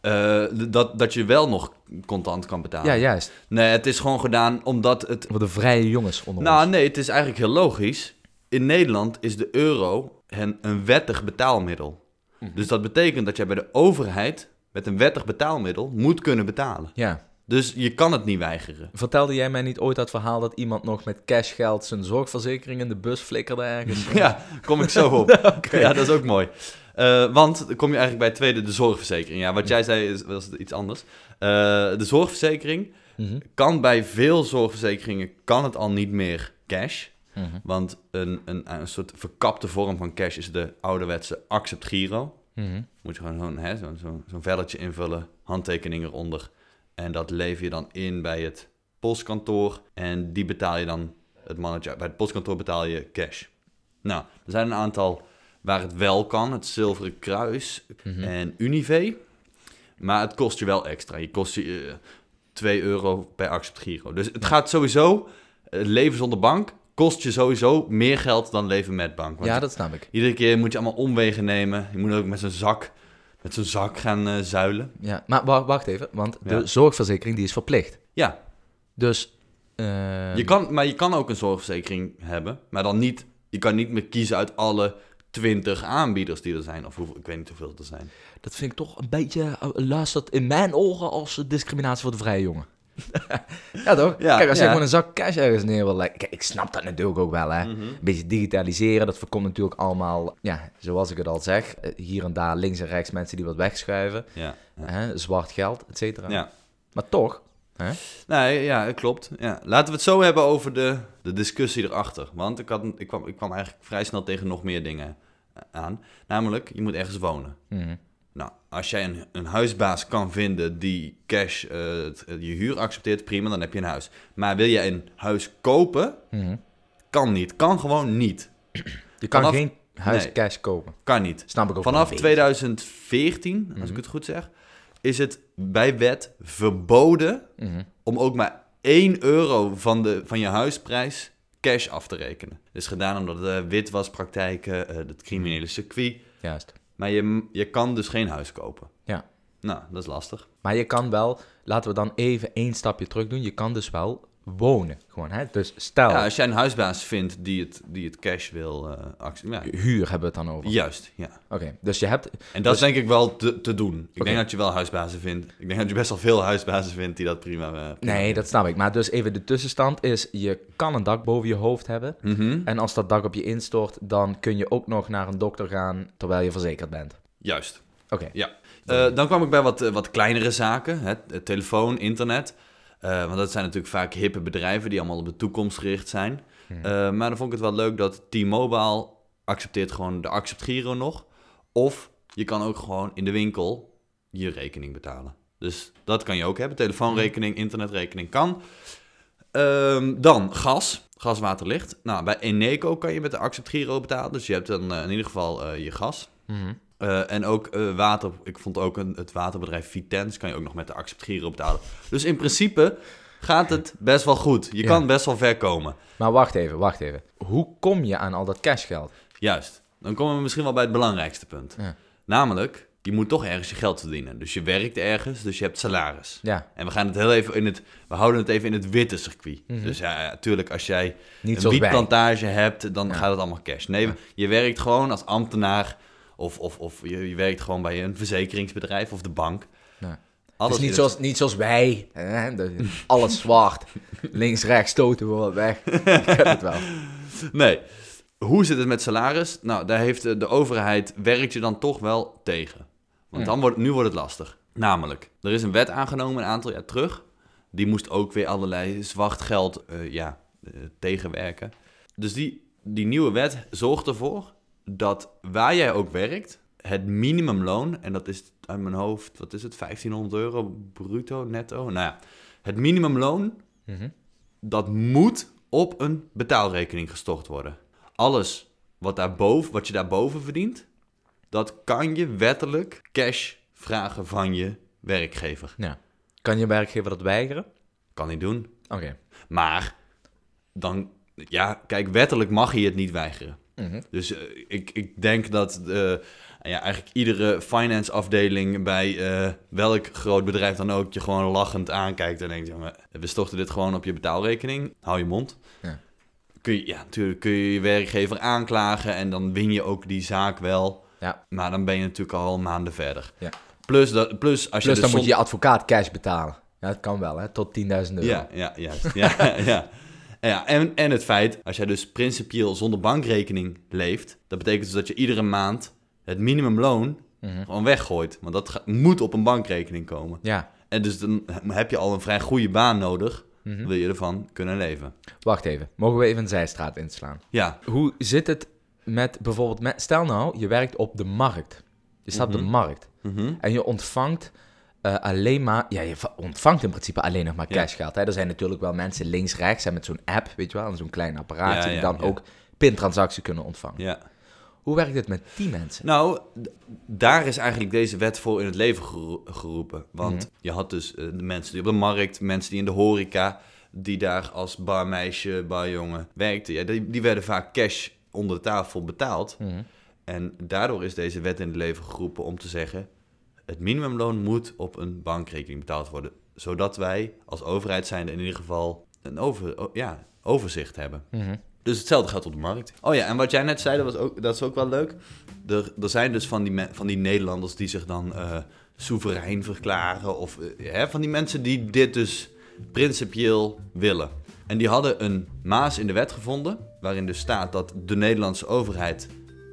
[0.00, 1.72] Eh, dat, dat je wel nog
[2.06, 2.92] contant kan betalen.
[2.92, 3.32] Ja, juist.
[3.48, 5.26] Nee, het is gewoon gedaan omdat het...
[5.30, 6.70] Voor de vrije jongens onder Nou ons.
[6.70, 8.14] nee, het is eigenlijk heel logisch.
[8.48, 12.04] In Nederland is de euro een, een wettig betaalmiddel.
[12.40, 12.50] Mhm.
[12.54, 16.90] Dus dat betekent dat jij bij de overheid met een wettig betaalmiddel moet kunnen betalen.
[16.94, 17.26] Ja.
[17.46, 18.90] Dus je kan het niet weigeren.
[18.92, 22.88] Vertelde jij mij niet ooit dat verhaal dat iemand nog met cashgeld zijn zorgverzekering in
[22.88, 24.12] de bus flikkerde ergens?
[24.14, 25.30] Ja, kom ik zo op.
[25.70, 26.48] Ja, dat is ook mooi.
[26.94, 29.40] Eh, want dan kom je eigenlijk bij het tweede, de zorgverzekering.
[29.42, 31.02] Ja, wat jij zei is, was iets anders.
[31.38, 31.48] Eh,
[31.98, 33.38] de zorgverzekering Mhm.
[33.54, 37.06] kan bij veel zorgverzekeringen kan het al niet meer cash.
[37.34, 37.46] Mhm.
[37.62, 42.34] Want een, een, een soort verkapte vorm van cash is de ouderwetse accept giro.
[42.54, 42.82] Mhm.
[43.02, 43.58] Moet je gewoon
[44.00, 46.50] zo'n zo'n velletje invullen, handtekening eronder.
[46.94, 49.80] En dat lever je dan in bij het postkantoor.
[49.94, 51.14] En die betaal je dan
[51.46, 51.96] het mannetje.
[51.96, 53.44] Bij het postkantoor betaal je cash.
[54.00, 55.22] Nou, er zijn een aantal
[55.60, 56.52] waar het wel kan.
[56.52, 57.86] Het Zilveren Kruis
[58.20, 59.16] en Unive.
[59.98, 61.16] Maar het kost je wel extra.
[61.16, 61.94] Je kost je eh,
[62.52, 64.12] 2 euro per accept giro.
[64.12, 65.28] Dus het gaat sowieso,
[65.70, 69.38] leven zonder bank kost je sowieso meer geld dan leven met bank.
[69.38, 70.08] Want Ja, dat snap ik.
[70.10, 71.88] Iedere keer moet je allemaal omwegen nemen.
[71.92, 72.92] Je moet ook met zo'n zak,
[73.44, 74.92] met zo'n zak gaan eh, zuilen.
[75.00, 76.66] Ja, maar wa- wacht even, want de Ja.
[76.66, 77.98] zorgverzekering die is verplicht.
[78.12, 78.42] Ja,
[78.94, 79.32] Dus,
[79.74, 82.58] eh, je kan, maar je kan ook een zorgverzekering hebben.
[82.68, 84.94] Maar dan niet, je kan niet meer kiezen uit alle
[85.30, 86.86] 20 aanbieders die er zijn.
[86.86, 88.10] Of hoeveel, ik weet niet hoeveel er zijn.
[88.40, 92.10] dat vind ik toch een beetje, uh, luistert in mijn ogen als eh, discriminatie voor
[92.10, 92.66] de vrije jongen.
[93.84, 94.14] Ja toch?
[94.18, 94.68] Ja, Kijk, als je ja.
[94.68, 96.18] gewoon een zak cash ergens neer wil leggen.
[96.18, 97.60] Kijk, ik snap dat natuurlijk ook wel, hè.
[97.68, 102.24] Een beetje digitaliseren, dat voorkomt natuurlijk allemaal, ja, zoals ik het al zeg, eh, hier
[102.24, 104.24] en daar links en rechts mensen die wat wegschuiven.
[104.32, 104.54] Ja.
[104.80, 106.28] Hè, zwart geld, et cetera.
[106.28, 106.50] ja.
[106.92, 107.42] Maar toch,
[107.76, 107.90] hè?
[108.26, 109.30] Nee, ja, klopt.
[109.38, 109.60] Ja.
[109.62, 112.28] Laten we het zo hebben over de, de discussie erachter.
[112.32, 115.16] Want ik, had, ik, kwam, ik kwam eigenlijk vrij snel tegen nog meer dingen
[115.52, 116.00] eh, aan.
[116.26, 117.56] Namelijk, je moet ergens wonen.
[117.68, 117.94] Mhm.
[118.34, 123.24] Nou, als jij een, een huisbaas kan vinden die cash eh, het- je huur accepteert,
[123.24, 124.10] prima, dan heb je een huis.
[124.34, 126.14] Maar wil jij een huis kopen?
[126.30, 126.56] Mhm.
[127.10, 127.56] Kan niet.
[127.56, 128.50] Kan gewoon niet.
[129.18, 130.32] Je kan Vanaf- geen huis nee.
[130.32, 130.94] cash kopen.
[131.04, 131.42] Kan niet.
[131.46, 132.18] Snap ik ook Vanaf wel.
[132.18, 133.90] 2014, als Mhm.
[133.90, 134.50] ik het goed zeg,
[135.00, 137.82] is het bij wet verboden Mhm.
[138.02, 142.58] om ook maar 1 euro van, de, van je huisprijs cash af te rekenen.
[142.64, 146.16] Dat is gedaan omdat de witwaspraktijken, eh het criminele circuit.
[146.40, 146.72] Juist.
[146.96, 148.88] Maar je, je kan dus geen huis kopen.
[149.04, 149.30] Ja.
[149.60, 150.48] Nou, dat is lastig.
[150.60, 153.42] Maar je kan wel, laten we dan even één stapje terug doen.
[153.42, 154.98] Je kan dus wel wonen.
[155.08, 155.44] Gewoon, hè?
[155.50, 159.04] Dus stel, Ja, als jij een huisbaas vindt die het, die het cash wil eh
[159.18, 159.70] accepteren.
[159.72, 160.70] Ja, huur hebben we het dan over.
[160.70, 161.28] juist, ja.
[161.48, 162.30] Oké, dus je hebt...
[162.52, 164.08] En dat is denk ik wel te, te doen.
[164.12, 165.52] Ik denk dat je wel huisbazen vindt.
[165.58, 167.66] Ik denk dat je best wel veel huisbazen vindt die dat prima...
[167.66, 168.76] eh, prima Nee, dat snap ik.
[168.76, 172.16] Maar dus even de tussenstand is, je kan een dak boven je hoofd hebben.
[172.20, 172.60] Mhm.
[172.64, 175.68] En als dat dak op je instort, dan kun je ook nog naar een dokter
[175.68, 177.14] gaan terwijl je verzekerd bent.
[177.38, 178.28] Juist, Oké.
[178.32, 178.50] ja.
[178.86, 181.00] Eh, dan kwam ik bij wat, wat kleinere zaken.
[181.00, 181.40] Hè?
[181.40, 182.54] Telefoon, internet.
[183.04, 186.40] Eh, want dat zijn natuurlijk vaak hippe bedrijven die allemaal op de toekomst gericht zijn.
[186.68, 189.08] Eh, maar dan vond ik het wel leuk dat T-Mobile
[189.44, 191.24] accepteert gewoon de Accept Giro nog.
[191.72, 193.98] Of je kan ook gewoon in de winkel
[194.30, 195.34] je rekening betalen.
[195.58, 196.76] Dus dat kan je ook hebben.
[196.76, 198.62] Telefoonrekening, internetrekening kan.
[199.50, 201.08] Ehm, dan gas.
[201.16, 201.96] Gas, water, licht.
[202.02, 204.32] Nou, bij Eneco kan je met de Accept Giro betalen.
[204.32, 206.28] Dus je hebt dan eh, in ieder geval je gas.
[206.46, 206.72] Mhm.
[207.04, 208.30] Eh, en ook eh, water.
[208.44, 211.50] Ik vond ook een, het waterbedrijf Vitens kan je ook nog met de Accept Giro
[211.50, 211.80] betalen.
[212.10, 212.96] Dus in principe
[213.40, 214.68] gaat het best wel goed.
[214.72, 214.88] Je Ja.
[214.88, 215.94] kan best wel ver komen.
[216.16, 217.22] Maar wacht even, wacht even.
[217.36, 219.12] Hoe kom je aan al dat cashgeld?
[219.38, 219.82] Juist.
[220.00, 221.74] Dan komen we misschien wel bij het belangrijkste punt.
[221.78, 221.94] Ja.
[222.24, 224.38] Namelijk, je moet toch ergens je geld verdienen.
[224.38, 226.38] Dus je werkt ergens, dus je hebt salaris.
[226.42, 227.82] Ja, En we gaan het heel even in het...
[228.08, 229.60] We houden het even in het witte circuit.
[229.66, 231.16] Dus ja, natuurlijk, als jij Mhm.
[231.52, 233.86] Niet een wietplantage hebt, dan gaat het allemaal cash.
[233.86, 235.96] Nee, je werkt gewoon als ambtenaar...
[236.36, 239.66] Of, of, of je, je werkt gewoon bij een verzekeringsbedrijf of de bank.
[239.98, 240.18] Ja.
[240.56, 242.08] Alles is niet zoals, niet zoals wij.
[242.12, 242.50] Hè?
[243.06, 243.84] Alles zwart.
[244.20, 245.84] Links, rechts stoten we wat weg.
[245.84, 246.78] Ik ken het wel.
[247.52, 247.80] Nee.
[248.38, 249.58] Hoe zit het met salaris?
[249.62, 252.86] Nou, daar heeft de, de overheid werkt je dan toch wel tegen.
[253.28, 254.58] Want dan wordt, nu wordt het lastig.
[254.72, 257.24] Namelijk, er is een wet aangenomen een aantal jaar terug.
[257.70, 261.72] Die moest ook weer allerlei zwart geld eh, ja, eh, tegenwerken.
[262.16, 264.53] Dus die, die nieuwe wet zorgt ervoor
[264.84, 269.62] dat waar jij ook werkt, het minimumloon, en dat is uit mijn hoofd, wat is
[269.62, 271.82] het, 1500 euro bruto, netto?
[271.82, 272.18] Nou ja,
[272.62, 274.08] het minimumloon, Mhm.
[274.60, 277.78] dat moet op een betaalrekening gestort worden.
[278.14, 280.86] alles wat, daarboven, wat je daarboven verdient,
[281.48, 285.74] dat kan je wettelijk cash vragen van je werkgever.
[285.76, 285.98] Ja.
[286.42, 287.64] Kan je werkgever dat weigeren?
[288.14, 288.66] Kan hij doen.
[288.88, 289.18] Oké.
[289.48, 289.96] Maar
[290.72, 293.58] dan, ja, kijk, wettelijk mag je het niet weigeren.
[293.76, 294.00] Mhm.
[294.10, 296.12] Dus eh, ik, ik denk dat eh,
[296.62, 301.90] ja, eigenlijk iedere finance afdeling bij eh, welk groot bedrijf dan ook je gewoon lachend
[301.90, 305.58] aankijkt en denkt, jongen, we storten dit gewoon op je betaalrekening, hou je mond.
[305.82, 305.98] Ja.
[306.60, 310.22] Kun je, ja, natuurlijk kun je je werkgever aanklagen en dan win je ook die
[310.22, 311.04] zaak wel.
[311.20, 311.44] Ja.
[311.48, 313.32] Maar dan ben je natuurlijk al maanden verder.
[313.38, 313.48] Ja.
[313.86, 316.56] Plus, dat, plus als je Plus dan dus moet som- je je advocaat cash betalen.
[316.80, 317.48] Ja, dat kan wel, hè?
[317.48, 317.84] Tot 10.000
[318.14, 318.26] euro.
[318.26, 319.14] Ja, ja, juist.
[319.14, 319.34] Ja,
[319.72, 319.88] ja.
[320.48, 324.92] Ja, en, en het feit, als jij dus principieel zonder bankrekening leeft, dat betekent dus
[324.92, 327.64] dat je iedere maand het minimumloon Mhm.
[327.64, 328.38] gewoon weggooit.
[328.40, 330.38] Want dat moet op een bankrekening komen.
[330.42, 330.70] Ja.
[330.88, 333.86] En dus dan heb je al een vrij goede baan nodig, Mhm.
[333.86, 335.14] wil je ervan kunnen leven.
[335.40, 335.88] Wacht even.
[335.96, 337.40] Mogen we even een zijstraat inslaan?
[337.50, 338.66] Ja, Hoe zit het
[339.04, 339.80] met bijvoorbeeld...
[339.80, 341.82] Met, stel nou, je werkt op de markt.
[342.22, 343.08] Je staat op de markt.
[343.22, 343.52] Mhm.
[343.60, 344.52] En je ontvangt
[345.04, 345.86] eh, alleen maar...
[345.88, 347.74] Ja, je va- ontvangt in principe alleen nog maar Ja.
[347.74, 348.14] cashgeld.
[348.14, 348.22] Hè?
[348.22, 351.10] Er zijn natuurlijk wel mensen links-rechts en met zo'n app, weet je wel, en zo'n
[351.10, 352.42] klein apparaatje Ja, die dan ook
[352.78, 354.00] pintransacties kunnen ontvangen.
[354.02, 354.18] ja.
[354.82, 356.06] Hoe werkt het met die mensen?
[356.06, 356.38] Nou,
[357.06, 360.04] daar is eigenlijk deze wet voor in het leven gero- geroepen.
[360.10, 360.44] Want Mhm.
[360.60, 363.60] je had dus eh, de mensen die op de markt, mensen die in de horeca,
[363.90, 366.74] die daar als barmeisje, barjongen werkten.
[366.74, 369.56] Ja, die, die werden vaak cash onder de tafel betaald.
[369.58, 369.82] Mhm.
[370.24, 373.08] En daardoor is deze wet in het leven geroepen om te zeggen...
[373.66, 376.30] het minimumloon moet op een bankrekening betaald worden.
[376.54, 381.24] Zodat wij als overheid zijnde in ieder geval een over, ja, overzicht hebben.
[381.30, 381.54] Mhm.
[381.82, 382.92] Dus hetzelfde geldt op de markt.
[383.00, 385.14] Oh ja, en wat jij net zei, dat, was ook, dat is ook wel leuk.
[385.66, 388.56] Er, er zijn dus van die, van die Nederlanders die zich dan eh,
[388.96, 390.38] soeverein verklaren.
[390.38, 392.50] Of eh, hè, van die mensen die dit dus
[392.92, 394.30] principieel willen.
[394.66, 396.78] En die hadden een maas in de wet gevonden.
[397.00, 399.28] Waarin dus staat dat de Nederlandse overheid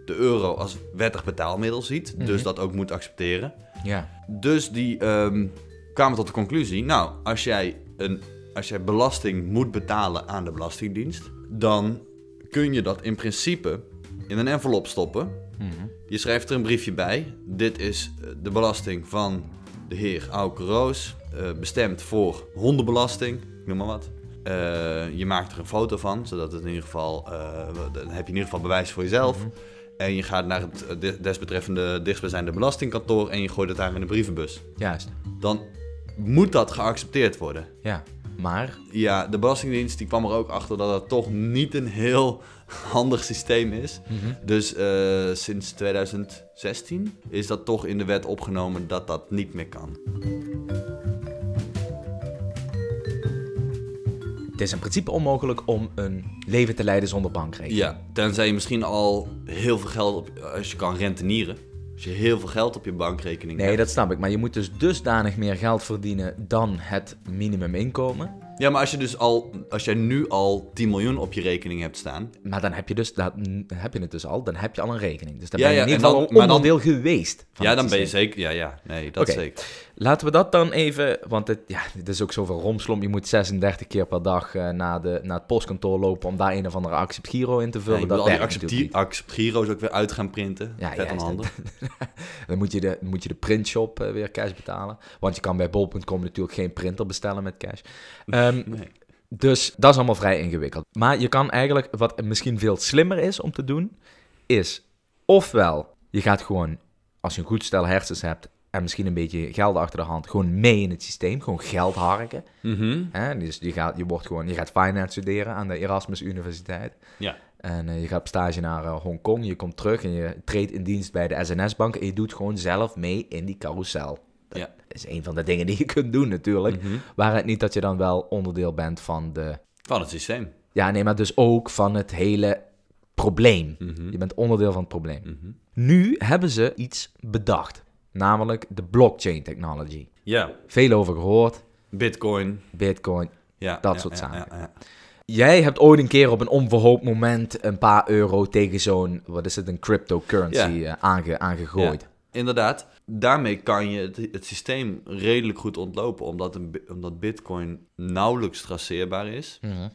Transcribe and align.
de 0.05 0.15
euro 0.15 0.53
als 0.53 0.77
wettig 0.93 1.23
betaalmiddel 1.23 1.81
ziet. 1.81 2.25
Dus 2.25 2.43
dat 2.43 2.59
ook 2.59 2.73
moet 2.73 2.91
accepteren. 2.91 3.53
Ja. 3.83 4.09
Dus 4.27 4.69
die 4.69 4.97
ehm, 4.97 5.47
kwamen 5.93 6.15
tot 6.15 6.27
de 6.27 6.33
conclusie: 6.33 6.83
nou, 6.83 7.11
als 7.23 7.43
jij, 7.43 7.77
een, 7.97 8.21
als 8.53 8.69
jij 8.69 8.83
belasting 8.83 9.51
moet 9.51 9.71
betalen 9.71 10.27
aan 10.27 10.45
de 10.45 10.51
Belastingdienst, 10.51 11.31
dan 11.49 11.99
kun 12.49 12.73
je 12.73 12.81
dat 12.81 13.01
in 13.01 13.15
principe 13.15 13.79
in 14.27 14.37
een 14.37 14.47
envelop 14.47 14.87
stoppen. 14.87 15.49
Je 16.07 16.17
schrijft 16.17 16.49
er 16.49 16.55
een 16.55 16.61
briefje 16.61 16.91
bij. 16.91 17.33
Dit 17.45 17.79
is 17.79 18.11
eh, 18.21 18.29
de 18.41 18.51
belasting 18.51 19.07
van 19.07 19.43
de 19.87 19.95
heer 19.95 20.27
Auke 20.31 20.63
Roos, 20.63 21.15
eh, 21.33 21.51
bestemd 21.59 22.01
voor 22.01 22.47
hondenbelasting, 22.55 23.39
noem 23.65 23.77
maar 23.77 23.87
wat. 23.87 24.09
Eh, 24.43 25.17
je 25.17 25.25
maakt 25.25 25.51
er 25.51 25.59
een 25.59 25.67
foto 25.67 25.97
van, 25.97 26.27
zodat 26.27 26.51
het 26.51 26.61
in 26.61 26.67
ieder 26.67 26.83
geval, 26.83 27.23
dan 27.91 28.07
heb 28.07 28.23
je 28.25 28.31
in 28.31 28.37
ieder 28.37 28.43
geval 28.43 28.59
bewijs 28.59 28.91
voor 28.91 29.03
jezelf. 29.03 29.37
En 30.01 30.15
je 30.15 30.23
gaat 30.23 30.45
naar 30.45 30.61
het 30.61 30.85
eh, 30.87 30.95
de- 30.99 31.21
desbetreffende 31.21 32.01
dichtstbijzijnde 32.01 32.51
belastingkantoor 32.51 33.29
en 33.29 33.41
je 33.41 33.49
gooit 33.49 33.69
het 33.69 33.77
daar 33.77 33.93
in 33.93 33.99
de 33.99 34.05
brievenbus. 34.05 34.61
Juist. 34.75 35.09
Dan 35.39 35.61
moet 36.17 36.51
dat 36.51 36.71
geaccepteerd 36.71 37.37
worden. 37.37 37.67
Ja. 37.81 38.03
Maar... 38.37 38.77
Ja, 38.91 39.27
de 39.27 39.39
Belastingdienst 39.39 39.97
die 39.97 40.07
kwam 40.07 40.25
er 40.25 40.31
ook 40.31 40.49
achter 40.49 40.77
dat 40.77 40.93
het 41.01 41.09
toch 41.09 41.31
niet 41.31 41.75
een 41.75 41.87
heel 41.87 42.41
handig 42.91 43.23
systeem 43.23 43.73
is. 43.73 44.01
Dus 44.45 44.73
eh, 44.75 45.29
sinds 45.33 45.71
2016 45.71 47.17
is 47.29 47.47
dat 47.47 47.65
toch 47.65 47.85
in 47.85 47.97
de 47.97 48.05
wet 48.05 48.25
opgenomen 48.25 48.87
dat 48.87 49.07
dat 49.07 49.31
niet 49.31 49.53
meer 49.53 49.67
kan. 49.67 49.97
Het 54.61 54.69
is 54.69 54.75
in 54.75 54.81
principe 54.81 55.11
onmogelijk 55.11 55.61
om 55.65 55.89
een 55.95 56.23
leven 56.47 56.75
te 56.75 56.83
leiden 56.83 57.09
zonder 57.09 57.31
bankrekening. 57.31 57.79
Ja, 57.81 58.01
tenzij 58.13 58.45
je 58.47 58.53
misschien 58.53 58.83
al 58.83 59.27
heel 59.45 59.77
veel 59.79 59.89
geld 59.89 60.15
op, 60.15 60.39
als 60.55 60.71
je 60.71 60.77
kan 60.77 60.95
rentenieren. 60.95 61.57
Als 61.93 62.03
je 62.03 62.09
heel 62.09 62.39
veel 62.39 62.47
geld 62.47 62.75
op 62.75 62.85
je 62.85 62.91
bankrekening 62.93 63.57
Nee, 63.57 63.67
hebt. 63.67 63.77
dat 63.79 63.89
snap 63.89 64.11
ik. 64.11 64.17
Maar 64.19 64.29
je 64.29 64.37
moet 64.37 64.53
dus 64.53 64.71
dusdanig 64.77 65.37
meer 65.37 65.55
geld 65.55 65.83
verdienen 65.83 66.35
dan 66.47 66.75
het 66.79 67.17
minimuminkomen. 67.29 68.31
Ja, 68.57 68.69
maar 68.69 68.81
als 68.81 68.91
je 68.91 68.97
dus 68.97 69.17
al, 69.17 69.51
als 69.69 69.83
jij 69.85 69.93
nu 69.93 70.29
al 70.29 70.71
10 70.73 70.89
miljoen 70.89 71.17
op 71.17 71.33
je 71.33 71.41
rekening 71.41 71.81
hebt 71.81 71.97
staan. 71.97 72.29
Maar 72.43 72.61
dan 72.61 72.71
heb 72.71 72.87
je, 72.87 72.95
dus, 72.95 73.13
dan 73.13 73.65
heb 73.73 73.93
je 73.93 73.99
het 73.99 74.11
dus 74.11 74.25
al, 74.25 74.43
dan 74.43 74.55
heb 74.55 74.75
je 74.75 74.81
al 74.81 74.89
een 74.93 74.97
rekening. 74.99 75.39
Dus 75.39 75.49
dan 75.49 75.59
Ja, 75.59 75.65
ben 75.65 75.75
je 75.75 75.81
ja, 75.81 75.85
in 75.87 75.91
ieder 75.93 76.07
geval 76.07 76.27
dan- 76.27 76.41
onderdeel 76.41 76.79
geweest. 76.79 77.45
van 77.53 77.65
ja, 77.65 77.75
dan 77.75 77.89
ben 77.89 77.99
je 77.99 78.05
zeker. 78.07 78.39
Ja, 78.39 78.49
ja, 78.49 78.79
nee, 78.87 79.11
dat 79.11 79.29
zeker. 79.29 79.65
Laten 80.03 80.25
we 80.25 80.31
dat 80.31 80.51
dan 80.51 80.71
even, 80.71 81.19
want 81.27 81.47
het, 81.47 81.59
ja, 81.67 81.81
het 81.93 82.09
is 82.09 82.21
ook 82.21 82.31
zoveel 82.31 82.61
romslomp. 82.61 83.01
Je 83.01 83.07
moet 83.07 83.27
36 83.27 83.87
keer 83.87 84.05
per 84.07 84.21
dag 84.21 84.55
eh, 84.55 84.69
naar, 84.69 85.01
de, 85.01 85.19
naar 85.23 85.37
het 85.37 85.47
postkantoor 85.47 85.99
lopen 85.99 86.29
om 86.29 86.37
daar 86.37 86.51
een 86.51 86.65
of 86.67 86.75
andere 86.75 86.95
accept 86.95 87.27
Giro 87.29 87.59
in 87.59 87.71
te 87.71 87.77
Ja, 87.77 87.83
vullen. 87.83 87.99
je 87.99 88.05
moet 88.05 88.15
dat 88.15 88.25
al 88.25 88.31
die 88.31 88.41
accept, 88.41 88.93
accept 88.93 89.31
giro's 89.31 89.69
ook 89.69 89.79
weer 89.79 89.91
uit 89.91 90.11
gaan 90.11 90.29
printen. 90.29 90.75
Ja, 90.77 90.91
Vet. 90.93 91.09
Dan 92.47 92.57
moet 92.57 92.71
je 92.71 92.79
de, 92.79 92.97
moet 93.01 93.23
je 93.23 93.29
de 93.29 93.35
printshop 93.35 93.99
eh, 93.99 94.11
weer 94.11 94.31
cash 94.31 94.53
betalen. 94.53 94.97
Want 95.19 95.35
je 95.35 95.41
kan 95.41 95.57
bij 95.57 95.69
bol.com 95.69 96.21
natuurlijk 96.21 96.55
geen 96.55 96.73
printer 96.73 97.05
bestellen 97.05 97.43
met 97.43 97.57
cash. 97.57 97.81
Ehm, 98.25 98.61
Nee. 98.65 98.87
Dus 99.29 99.73
dat 99.77 99.91
is 99.91 99.97
allemaal 99.97 100.15
vrij 100.15 100.39
ingewikkeld. 100.39 100.85
Maar 100.91 101.19
je 101.19 101.27
kan 101.27 101.49
eigenlijk, 101.49 101.87
wat 101.91 102.21
misschien 102.23 102.59
veel 102.59 102.77
slimmer 102.77 103.17
is 103.17 103.39
om 103.39 103.51
te 103.51 103.63
doen, 103.63 103.97
is 104.45 104.83
ofwel 105.25 105.95
je 106.09 106.21
gaat 106.21 106.41
gewoon, 106.41 106.77
als 107.19 107.35
je 107.35 107.41
een 107.41 107.47
goed 107.47 107.63
stel 107.63 107.87
hersens 107.87 108.21
hebt 108.21 108.49
en 108.71 108.81
misschien 108.81 109.05
een 109.07 109.13
beetje 109.13 109.53
geld 109.53 109.75
achter 109.75 109.99
de 109.99 110.05
hand, 110.05 110.29
gewoon 110.29 110.59
mee 110.59 110.81
in 110.81 110.89
het 110.89 111.03
systeem, 111.03 111.41
gewoon 111.41 111.61
geld 111.61 111.95
harken. 111.95 112.43
Mhm. 112.61 113.03
Hè? 113.11 113.37
Dus 113.37 113.57
je 113.61 113.71
gaat, 113.71 113.97
je, 113.97 114.05
wordt 114.05 114.27
gewoon, 114.27 114.47
je 114.47 114.53
gaat 114.53 114.71
finance 114.71 115.11
studeren 115.11 115.53
aan 115.53 115.67
de 115.67 115.77
Erasmus 115.77 116.21
Universiteit. 116.21 116.93
Ja. 117.17 117.37
En 117.57 117.89
eh, 117.89 118.01
je 118.01 118.07
gaat 118.07 118.19
op 118.19 118.27
stage 118.27 118.59
naar 118.59 118.83
eh, 118.83 118.95
Hongkong, 119.01 119.45
je 119.45 119.55
komt 119.55 119.77
terug 119.77 120.03
en 120.03 120.11
je 120.11 120.35
treedt 120.45 120.71
in 120.71 120.83
dienst 120.83 121.11
bij 121.11 121.27
de 121.27 121.43
SNS-bank 121.43 121.95
en 121.95 122.05
je 122.05 122.13
doet 122.13 122.33
gewoon 122.33 122.57
zelf 122.57 122.95
mee 122.95 123.25
in 123.29 123.45
die 123.45 123.57
carousel. 123.57 124.17
Dat 124.49 124.59
Ja. 124.59 124.73
is 124.87 125.07
een 125.07 125.23
van 125.23 125.35
de 125.35 125.43
dingen 125.43 125.65
die 125.65 125.77
je 125.77 125.85
kunt 125.85 126.13
doen 126.13 126.27
natuurlijk. 126.27 126.81
Mhm. 126.83 126.93
Waar 127.15 127.35
het 127.35 127.45
niet 127.45 127.59
dat 127.59 127.73
je 127.73 127.81
dan 127.81 127.97
wel 127.97 128.19
onderdeel 128.19 128.73
bent 128.73 128.99
van 128.99 129.33
de 129.33 129.57
Van 129.81 129.99
het 129.99 130.09
systeem. 130.09 130.51
ja, 130.71 130.91
nee, 130.91 131.03
maar 131.03 131.15
dus 131.15 131.37
ook 131.37 131.69
van 131.69 131.93
het 131.95 132.11
hele 132.11 132.61
probleem. 133.13 133.75
Mhm. 133.79 134.11
Je 134.11 134.17
bent 134.17 134.33
onderdeel 134.33 134.71
van 134.71 134.79
het 134.79 134.89
probleem. 134.89 135.55
Nu 135.73 136.15
hebben 136.17 136.49
ze 136.49 136.73
iets 136.75 137.11
bedacht, 137.19 137.83
namelijk 138.11 138.65
de 138.69 138.83
blockchain 138.83 139.43
technology. 139.43 140.07
Ja. 140.23 140.51
Veel 140.67 140.91
over 140.91 141.13
gehoord, 141.13 141.63
Bitcoin. 141.89 142.61
bitcoin. 142.71 143.29
Ja, 143.57 143.77
Dat 143.81 143.93
ja, 143.93 143.99
soort 143.99 144.19
ja, 144.19 144.31
zaken. 144.31 144.57
ja. 144.57 144.71
Jij 145.25 145.61
hebt 145.61 145.79
ooit 145.79 145.99
een 145.99 146.07
keer 146.07 146.31
op 146.31 146.41
een 146.41 146.47
onverhoopt 146.49 147.03
moment 147.03 147.63
een 147.65 147.77
paar 147.77 148.09
euro 148.09 148.45
tegen 148.45 148.79
zo'n, 148.79 149.23
wat 149.25 149.45
is 149.45 149.55
het, 149.55 149.67
een 149.67 149.79
cryptocurrency 149.79 150.83
eh, 150.85 150.93
aange, 150.99 151.39
aangegooid. 151.39 152.07
Inderdaad. 152.31 152.87
Daarmee 153.05 153.55
kan 153.57 153.89
je 153.89 153.99
het, 154.01 154.17
het 154.31 154.45
systeem 154.45 155.01
redelijk 155.05 155.59
goed 155.59 155.77
ontlopen, 155.77 156.25
omdat, 156.25 156.55
een, 156.55 156.81
omdat 156.87 157.19
Bitcoin 157.19 157.87
nauwelijks 157.95 158.61
traceerbaar 158.61 159.27
is. 159.27 159.57
Mhm. 159.61 159.89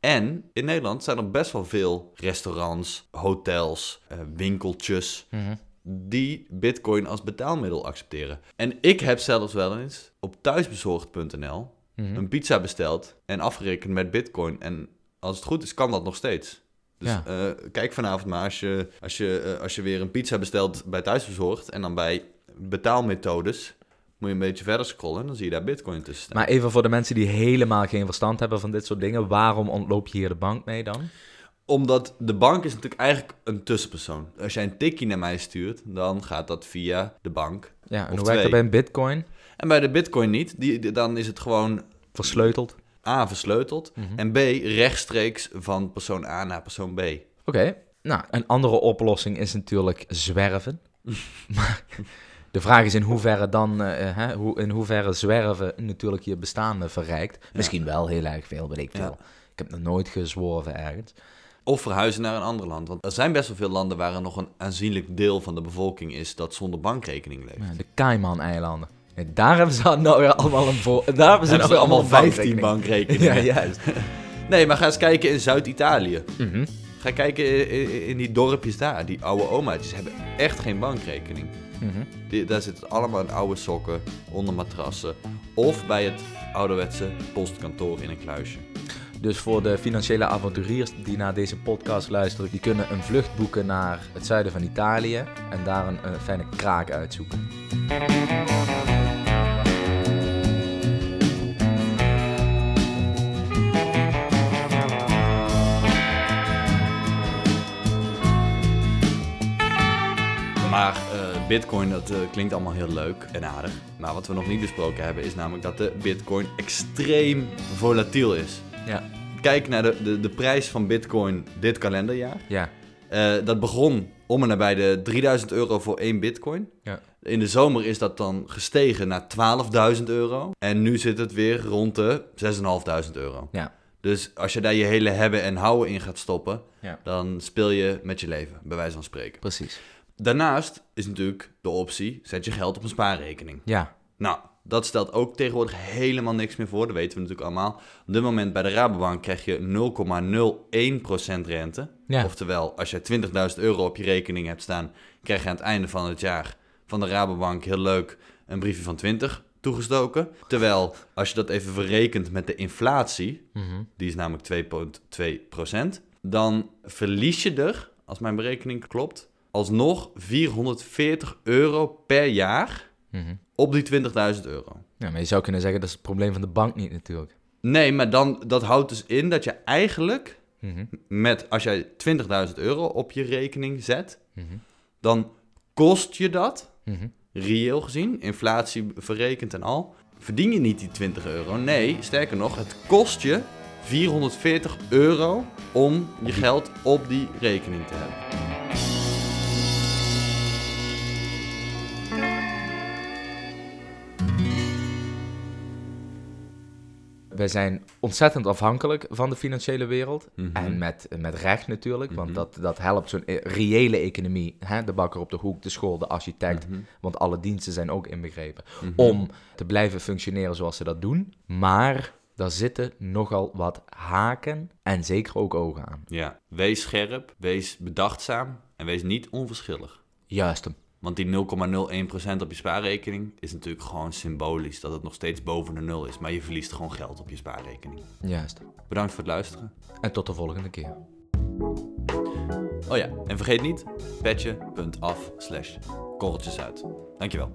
En 0.00 0.44
in 0.52 0.64
Nederland 0.64 1.04
zijn 1.04 1.16
er 1.16 1.30
best 1.30 1.52
wel 1.52 1.64
veel 1.64 2.12
restaurants, 2.14 3.08
hotels, 3.10 4.02
eh, 4.08 4.18
winkeltjes 4.36 5.26
Mhm. 5.30 5.54
Die 5.92 6.46
Bitcoin 6.50 7.06
als 7.06 7.22
betaalmiddel 7.22 7.86
accepteren. 7.86 8.40
En 8.56 8.78
ik 8.80 9.00
heb 9.00 9.18
zelfs 9.18 9.52
wel 9.52 9.78
eens 9.78 10.10
op 10.20 10.36
thuisbezorgd.nl 10.40 11.70
Mhm. 11.96 12.16
een 12.16 12.28
pizza 12.28 12.60
besteld 12.60 13.14
en 13.26 13.40
afgerekend 13.40 13.92
met 13.92 14.10
Bitcoin. 14.10 14.60
En 14.60 14.88
als 15.18 15.36
het 15.36 15.44
goed 15.44 15.62
is, 15.62 15.74
kan 15.74 15.90
dat 15.90 16.04
nog 16.04 16.16
steeds. 16.16 16.60
Dus 16.98 17.08
Ja. 17.08 17.22
eh, 17.26 17.70
kijk 17.72 17.92
vanavond 17.92 18.26
maar 18.30 18.44
als 18.44 18.60
je, 18.60 18.88
als, 19.00 19.16
je, 19.16 19.38
eh, 19.56 19.62
als 19.62 19.74
je 19.74 19.82
weer 19.82 20.00
een 20.00 20.10
pizza 20.10 20.38
bestelt 20.38 20.84
bij 20.84 21.02
thuisbezorgd 21.02 21.68
en 21.70 21.80
dan 21.82 21.94
bij 21.94 22.22
betaalmethodes 22.56 23.74
moet 24.18 24.28
je 24.28 24.34
een 24.34 24.40
beetje 24.40 24.64
verder 24.64 24.86
scrollen, 24.86 25.26
dan 25.26 25.36
zie 25.36 25.44
je 25.44 25.50
daar 25.50 25.64
bitcoin 25.64 26.02
tussen 26.02 26.24
staan. 26.24 26.36
Maar 26.36 26.48
even 26.48 26.70
voor 26.70 26.82
de 26.82 26.88
mensen 26.88 27.14
die 27.14 27.26
helemaal 27.26 27.86
geen 27.86 28.04
verstand 28.04 28.40
hebben 28.40 28.60
van 28.60 28.70
dit 28.70 28.86
soort 28.86 29.00
dingen, 29.00 29.28
waarom 29.28 29.68
ontloop 29.68 30.06
je 30.06 30.18
hier 30.18 30.28
de 30.28 30.34
bank 30.34 30.64
mee 30.64 30.84
dan? 30.84 31.02
Omdat 31.70 32.14
de 32.18 32.34
bank 32.34 32.64
is 32.64 32.74
natuurlijk 32.74 33.00
eigenlijk 33.00 33.34
een 33.44 33.62
tussenpersoon. 33.64 34.28
Als 34.40 34.54
jij 34.54 34.62
een 34.62 34.76
tikkie 34.76 35.06
naar 35.06 35.18
mij 35.18 35.38
stuurt, 35.38 35.80
dan 35.84 36.24
gaat 36.24 36.48
dat 36.48 36.66
via 36.66 37.14
de 37.22 37.30
bank. 37.30 37.72
Ja, 37.88 38.08
en 38.08 38.16
hoe 38.16 38.26
werkt 38.26 38.42
dat 38.42 38.50
bij 38.50 38.60
een 38.60 38.70
bitcoin? 38.70 39.24
En 39.56 39.68
bij 39.68 39.80
de 39.80 39.90
bitcoin 39.90 40.30
niet. 40.30 40.60
Die, 40.60 40.78
die- 40.78 40.92
dan 40.92 41.16
is 41.16 41.26
het 41.26 41.40
gewoon 41.40 41.82
Versleuteld. 42.12 42.76
A, 43.06 43.28
versleuteld. 43.28 43.92
Mhm. 43.94 44.06
En 44.18 44.32
B, 44.32 44.36
rechtstreeks 44.62 45.48
van 45.52 45.92
persoon 45.92 46.24
A 46.26 46.44
naar 46.44 46.62
persoon 46.62 46.94
B. 46.94 47.00
Oké, 47.44 47.76
nou, 48.02 48.22
een 48.30 48.46
andere 48.46 48.80
oplossing 48.80 49.38
is 49.38 49.52
natuurlijk 49.54 50.04
zwerven. 50.08 50.80
maar 51.56 51.84
de 52.50 52.60
vraag 52.60 52.84
is 52.84 52.94
in 52.94 53.02
hoeverre 53.02 53.48
dan, 53.48 53.82
eh, 53.82 54.08
eh, 54.08 54.16
hè, 54.16 54.34
hoe, 54.34 54.60
in 54.60 54.70
hoeverre 54.70 55.12
zwerven 55.12 55.72
natuurlijk 55.76 56.22
je 56.22 56.36
bestaande 56.36 56.88
verrijkt. 56.88 57.46
Misschien 57.52 57.84
wel 57.84 58.08
heel 58.08 58.24
erg 58.24 58.46
veel, 58.46 58.68
weet 58.68 58.78
ik 58.78 58.90
veel. 58.90 59.16
Ja. 59.18 59.24
Ik 59.52 59.58
heb 59.58 59.70
nog 59.70 59.80
nooit 59.80 60.08
gezworven 60.08 60.76
ergens. 60.76 61.12
Of 61.70 61.80
verhuizen 61.80 62.22
naar 62.22 62.36
een 62.36 62.42
ander 62.42 62.66
land. 62.66 62.88
Want 62.88 63.04
er 63.04 63.12
zijn 63.12 63.32
best 63.32 63.48
wel 63.48 63.56
veel 63.56 63.68
landen 63.68 63.96
waar 63.96 64.14
er 64.14 64.20
nog 64.20 64.36
een 64.36 64.48
aanzienlijk 64.56 65.16
deel 65.16 65.40
van 65.40 65.54
de 65.54 65.60
bevolking 65.60 66.14
is 66.14 66.34
dat 66.34 66.54
zonder 66.54 66.80
bankrekening 66.80 67.44
leeft. 67.44 67.58
Ja, 67.70 67.76
de 67.76 67.84
Cayman-eilanden. 67.94 68.88
Daar 69.34 69.56
hebben 69.56 69.74
ze 69.74 69.82
nou 69.82 70.20
weer 70.20 70.34
allemaal 70.34 70.68
een. 70.68 71.14
Daar 71.14 71.30
hebben 71.30 71.48
ze, 71.48 71.56
nou 71.56 71.74
allemaal 71.74 72.04
15 72.04 72.50
een 72.50 72.60
bankrekeningen. 72.60 73.34
Ja, 73.34 73.40
juist. 73.54 73.80
Nee, 74.48 74.66
maar 74.66 74.76
ga 74.76 74.86
eens 74.86 74.96
kijken 74.96 75.30
in 75.30 75.40
Zuid-Italië. 75.40 76.22
Mhm. 76.38 76.64
Ga 76.98 77.10
kijken 77.10 77.70
in, 77.70 78.06
in- 78.06 78.16
die 78.16 78.32
dorpjes 78.32 78.76
daar. 78.78 79.06
Die 79.06 79.24
oude 79.24 79.48
omaatjes 79.50 79.94
hebben 79.94 80.12
echt 80.36 80.60
geen 80.60 80.78
bankrekening. 80.78 81.46
Mhm. 81.80 82.02
Die, 82.28 82.44
daar 82.44 82.62
zitten 82.62 82.88
allemaal 82.90 83.20
in 83.20 83.30
oude 83.30 83.56
sokken, 83.56 84.02
onder 84.30 84.54
matrassen. 84.54 85.14
Of 85.54 85.86
bij 85.86 86.04
het 86.04 86.20
ouderwetse 86.52 87.08
postkantoor 87.32 88.02
in 88.02 88.10
een 88.10 88.18
kluisje. 88.18 88.58
Dus 89.20 89.38
voor 89.38 89.62
de 89.62 89.78
financiële 89.78 90.24
avonturiers 90.26 90.90
die 91.04 91.16
naar 91.16 91.34
deze 91.34 91.56
podcast 91.56 92.10
luisteren, 92.10 92.50
die 92.50 92.60
kunnen 92.60 92.92
een 92.92 93.02
vlucht 93.02 93.36
boeken 93.36 93.66
naar 93.66 94.00
het 94.12 94.26
zuiden 94.26 94.52
van 94.52 94.62
Italië 94.62 95.24
en 95.50 95.64
daar 95.64 95.86
een, 95.86 95.98
fijne 96.22 96.44
kraak 96.56 96.90
uitzoeken. 96.90 97.48
Maar 110.70 110.96
eh, 110.96 111.46
bitcoin, 111.48 111.90
dat 111.90 112.10
eh, 112.10 112.16
klinkt 112.32 112.52
allemaal 112.52 112.72
heel 112.72 112.92
leuk 112.92 113.26
en 113.32 113.44
aardig. 113.44 113.72
Maar 113.96 114.14
wat 114.14 114.26
we 114.26 114.34
nog 114.34 114.46
niet 114.46 114.60
besproken 114.60 115.04
hebben, 115.04 115.24
is 115.24 115.34
namelijk 115.34 115.62
dat 115.62 115.78
de 115.78 115.92
bitcoin 116.02 116.46
extreem 116.56 117.48
volatiel 117.76 118.34
is. 118.34 118.60
Ja, 118.86 119.02
Kijk 119.40 119.68
naar 119.68 119.82
de, 119.82 120.02
de, 120.02 120.20
de 120.20 120.28
prijs 120.28 120.68
van 120.68 120.86
bitcoin 120.86 121.46
dit 121.60 121.78
kalenderjaar. 121.78 122.36
ja, 122.48 122.68
Eh, 123.08 123.34
dat 123.44 123.60
begon 123.60 124.10
om 124.26 124.42
en 124.42 124.48
nabij 124.48 124.74
de 124.74 125.00
3000 125.02 125.52
euro 125.52 125.78
voor 125.78 125.98
één 125.98 126.20
bitcoin. 126.20 126.68
ja. 126.82 127.00
In 127.22 127.38
de 127.38 127.46
zomer 127.46 127.86
is 127.86 127.98
dat 127.98 128.16
dan 128.16 128.42
gestegen 128.46 129.08
naar 129.08 129.26
12.000 129.96 130.02
euro. 130.04 130.50
En 130.58 130.82
nu 130.82 130.98
zit 130.98 131.18
het 131.18 131.32
weer 131.32 131.60
rond 131.64 131.94
de 131.94 132.22
6.500 133.06 133.12
euro. 133.12 133.48
ja. 133.52 133.74
Dus 134.00 134.30
als 134.34 134.52
je 134.52 134.60
daar 134.60 134.74
je 134.74 134.84
hele 134.84 135.10
hebben 135.10 135.42
en 135.42 135.56
houden 135.56 135.88
in 135.92 136.00
gaat 136.00 136.18
stoppen, 136.18 136.62
Ja. 136.80 136.98
dan 137.04 137.40
speel 137.40 137.70
je 137.70 138.00
met 138.02 138.20
je 138.20 138.28
leven, 138.28 138.58
bij 138.62 138.76
wijze 138.76 138.92
van 138.92 139.02
spreken. 139.02 139.40
Precies. 139.40 139.80
Daarnaast 140.16 140.82
is 140.94 141.06
natuurlijk 141.06 141.50
de 141.60 141.68
optie, 141.68 142.20
zet 142.22 142.44
je 142.44 142.50
geld 142.50 142.76
op 142.76 142.82
een 142.82 142.88
spaarrekening. 142.88 143.60
Ja, 143.64 143.94
Nou, 144.16 144.38
dat 144.62 144.86
stelt 144.86 145.12
ook 145.12 145.36
tegenwoordig 145.36 145.74
helemaal 145.76 146.34
niks 146.34 146.56
meer 146.56 146.68
voor, 146.68 146.86
dat 146.86 146.96
weten 146.96 147.14
we 147.14 147.20
natuurlijk 147.22 147.46
allemaal. 147.48 147.80
Op 148.06 148.12
dit 148.12 148.22
moment 148.22 148.52
bij 148.52 148.62
de 148.62 148.70
Rabobank 148.70 149.22
krijg 149.22 149.44
je 149.44 149.58
0,01% 151.40 151.46
rente. 151.46 151.88
Ja. 152.06 152.24
Oftewel, 152.24 152.76
als 152.76 152.90
je 152.90 153.00
20.000 153.54 153.58
euro 153.62 153.84
op 153.84 153.96
je 153.96 154.02
rekening 154.02 154.46
hebt 154.46 154.62
staan, 154.62 154.92
krijg 155.22 155.42
je 155.42 155.48
aan 155.48 155.54
het 155.54 155.64
einde 155.64 155.88
van 155.88 156.08
het 156.08 156.20
jaar 156.20 156.56
van 156.86 157.00
de 157.00 157.06
Rabobank 157.06 157.64
heel 157.64 157.78
leuk 157.78 158.18
een 158.46 158.58
briefje 158.58 158.82
van 158.82 158.96
20 158.96 159.44
toegestoken. 159.60 160.28
Terwijl, 160.48 160.94
als 161.14 161.28
je 161.28 161.34
dat 161.34 161.48
even 161.48 161.72
verrekent 161.72 162.32
met 162.32 162.46
de 162.46 162.54
inflatie, 162.54 163.48
Mhm. 163.52 163.82
die 163.96 164.08
is 164.08 164.14
namelijk 164.14 164.42
2,2%, 164.44 166.00
dan 166.22 166.70
verlies 166.84 167.42
je 167.42 167.52
er, 167.52 167.90
als 168.04 168.18
mijn 168.18 168.36
berekening 168.36 168.86
klopt, 168.86 169.28
alsnog 169.50 170.10
440 170.14 171.38
euro 171.42 171.86
per 171.86 172.24
jaar 172.24 172.89
Mhm. 173.10 173.34
op 173.54 173.72
die 173.72 173.82
20.000 173.82 174.46
euro. 174.46 174.72
ja, 174.98 175.10
maar 175.10 175.20
je 175.20 175.26
zou 175.26 175.42
kunnen 175.42 175.60
zeggen 175.60 175.80
dat 175.80 175.88
is 175.88 175.94
het 175.94 176.04
probleem 176.04 176.32
van 176.32 176.40
de 176.40 176.46
bank 176.46 176.74
niet 176.74 176.92
natuurlijk. 176.92 177.36
Nee, 177.60 177.92
maar 177.92 178.10
dan, 178.10 178.42
dat 178.46 178.62
houdt 178.62 178.88
dus 178.88 179.04
in 179.06 179.30
dat 179.30 179.44
je 179.44 179.50
eigenlijk 179.50 180.38
Mhm. 180.60 180.84
met, 181.08 181.50
als 181.50 181.62
jij 181.62 181.82
20.000 181.96 182.58
euro 182.58 182.84
op 182.84 183.12
je 183.12 183.22
rekening 183.22 183.82
zet, 183.84 184.18
Mhm. 184.34 184.46
dan 185.00 185.30
kost 185.74 186.14
je 186.16 186.30
dat, 186.30 186.70
reëel 187.32 187.80
gezien, 187.80 188.20
inflatie 188.20 188.86
verrekend 188.96 189.54
en 189.54 189.62
al, 189.62 189.94
verdien 190.18 190.52
je 190.52 190.60
niet 190.60 190.78
die 190.78 190.88
20 190.88 191.26
euro. 191.26 191.56
Nee, 191.56 191.96
sterker 192.00 192.36
nog, 192.36 192.56
het 192.56 192.76
kost 192.86 193.22
je 193.22 193.40
440 193.82 194.76
euro 194.90 195.44
om 195.72 196.08
je 196.24 196.32
geld 196.32 196.70
op 196.82 197.08
die 197.08 197.28
rekening 197.40 197.86
te 197.86 197.94
hebben. 197.94 198.59
Wij 207.40 207.48
zijn 207.48 207.84
ontzettend 208.00 208.46
afhankelijk 208.46 209.06
van 209.10 209.30
de 209.30 209.36
financiële 209.36 209.84
wereld. 209.84 210.28
Mhm. 210.34 210.48
En 210.52 210.78
met, 210.78 211.08
met 211.18 211.34
recht 211.34 211.66
natuurlijk, 211.66 212.12
want 212.12 212.34
dat, 212.34 212.58
dat 212.60 212.78
helpt 212.78 213.10
zo'n 213.10 213.22
e- 213.26 213.40
reële 213.42 213.96
economie. 213.96 214.56
Hè? 214.58 214.84
De 214.84 214.92
bakker 214.92 215.20
op 215.20 215.30
de 215.30 215.36
hoek, 215.36 215.62
de 215.62 215.68
school, 215.68 215.98
de 215.98 216.06
architect. 216.06 216.68
Mhm. 216.68 216.80
Want 217.00 217.18
alle 217.18 217.40
diensten 217.40 217.72
zijn 217.72 217.90
ook 217.90 218.06
inbegrepen. 218.06 218.64
Om 218.96 219.28
te 219.54 219.64
blijven 219.64 220.00
functioneren 220.00 220.54
zoals 220.54 220.76
ze 220.76 220.84
dat 220.84 221.00
doen. 221.00 221.34
Maar 221.46 222.14
daar 222.34 222.50
zitten 222.50 222.92
nogal 222.98 223.50
wat 223.54 223.82
haken 223.88 224.70
en 224.82 225.04
zeker 225.04 225.36
ook 225.36 225.54
ogen 225.54 225.86
aan. 225.86 226.04
Ja, 226.06 226.40
wees 226.48 226.80
scherp, 226.80 227.34
wees 227.38 227.76
bedachtzaam 227.76 228.60
en 228.76 228.86
wees 228.86 229.02
niet 229.02 229.28
onverschillig. 229.28 230.02
Juist 230.26 230.64
hem. 230.64 230.74
Want 231.00 231.16
die 231.16 231.26
0,01% 231.26 231.32
op 232.40 232.50
je 232.50 232.54
spaarrekening 232.54 233.32
is 233.38 233.52
natuurlijk 233.52 233.84
gewoon 233.84 234.12
symbolisch 234.12 234.80
dat 234.80 234.92
het 234.92 235.02
nog 235.02 235.14
steeds 235.14 235.42
boven 235.42 235.74
de 235.74 235.80
nul 235.80 236.06
is. 236.06 236.18
Maar 236.18 236.32
je 236.32 236.42
verliest 236.42 236.72
gewoon 236.72 236.92
geld 236.92 237.20
op 237.20 237.30
je 237.30 237.36
spaarrekening. 237.36 238.00
Juist. 238.20 238.60
Bedankt 238.88 239.10
voor 239.10 239.24
het 239.24 239.32
luisteren. 239.32 239.72
En 240.00 240.12
tot 240.12 240.26
de 240.26 240.34
volgende 240.34 240.70
keer. 240.70 240.96
Oh 242.88 242.96
ja, 242.96 243.08
en 243.26 243.36
vergeet 243.36 243.62
niet, 243.62 243.84
petje.af 244.22 245.32
slash 245.36 245.76
korreltjes 246.18 246.60
uit. 246.60 246.84
Dankjewel. 247.18 247.52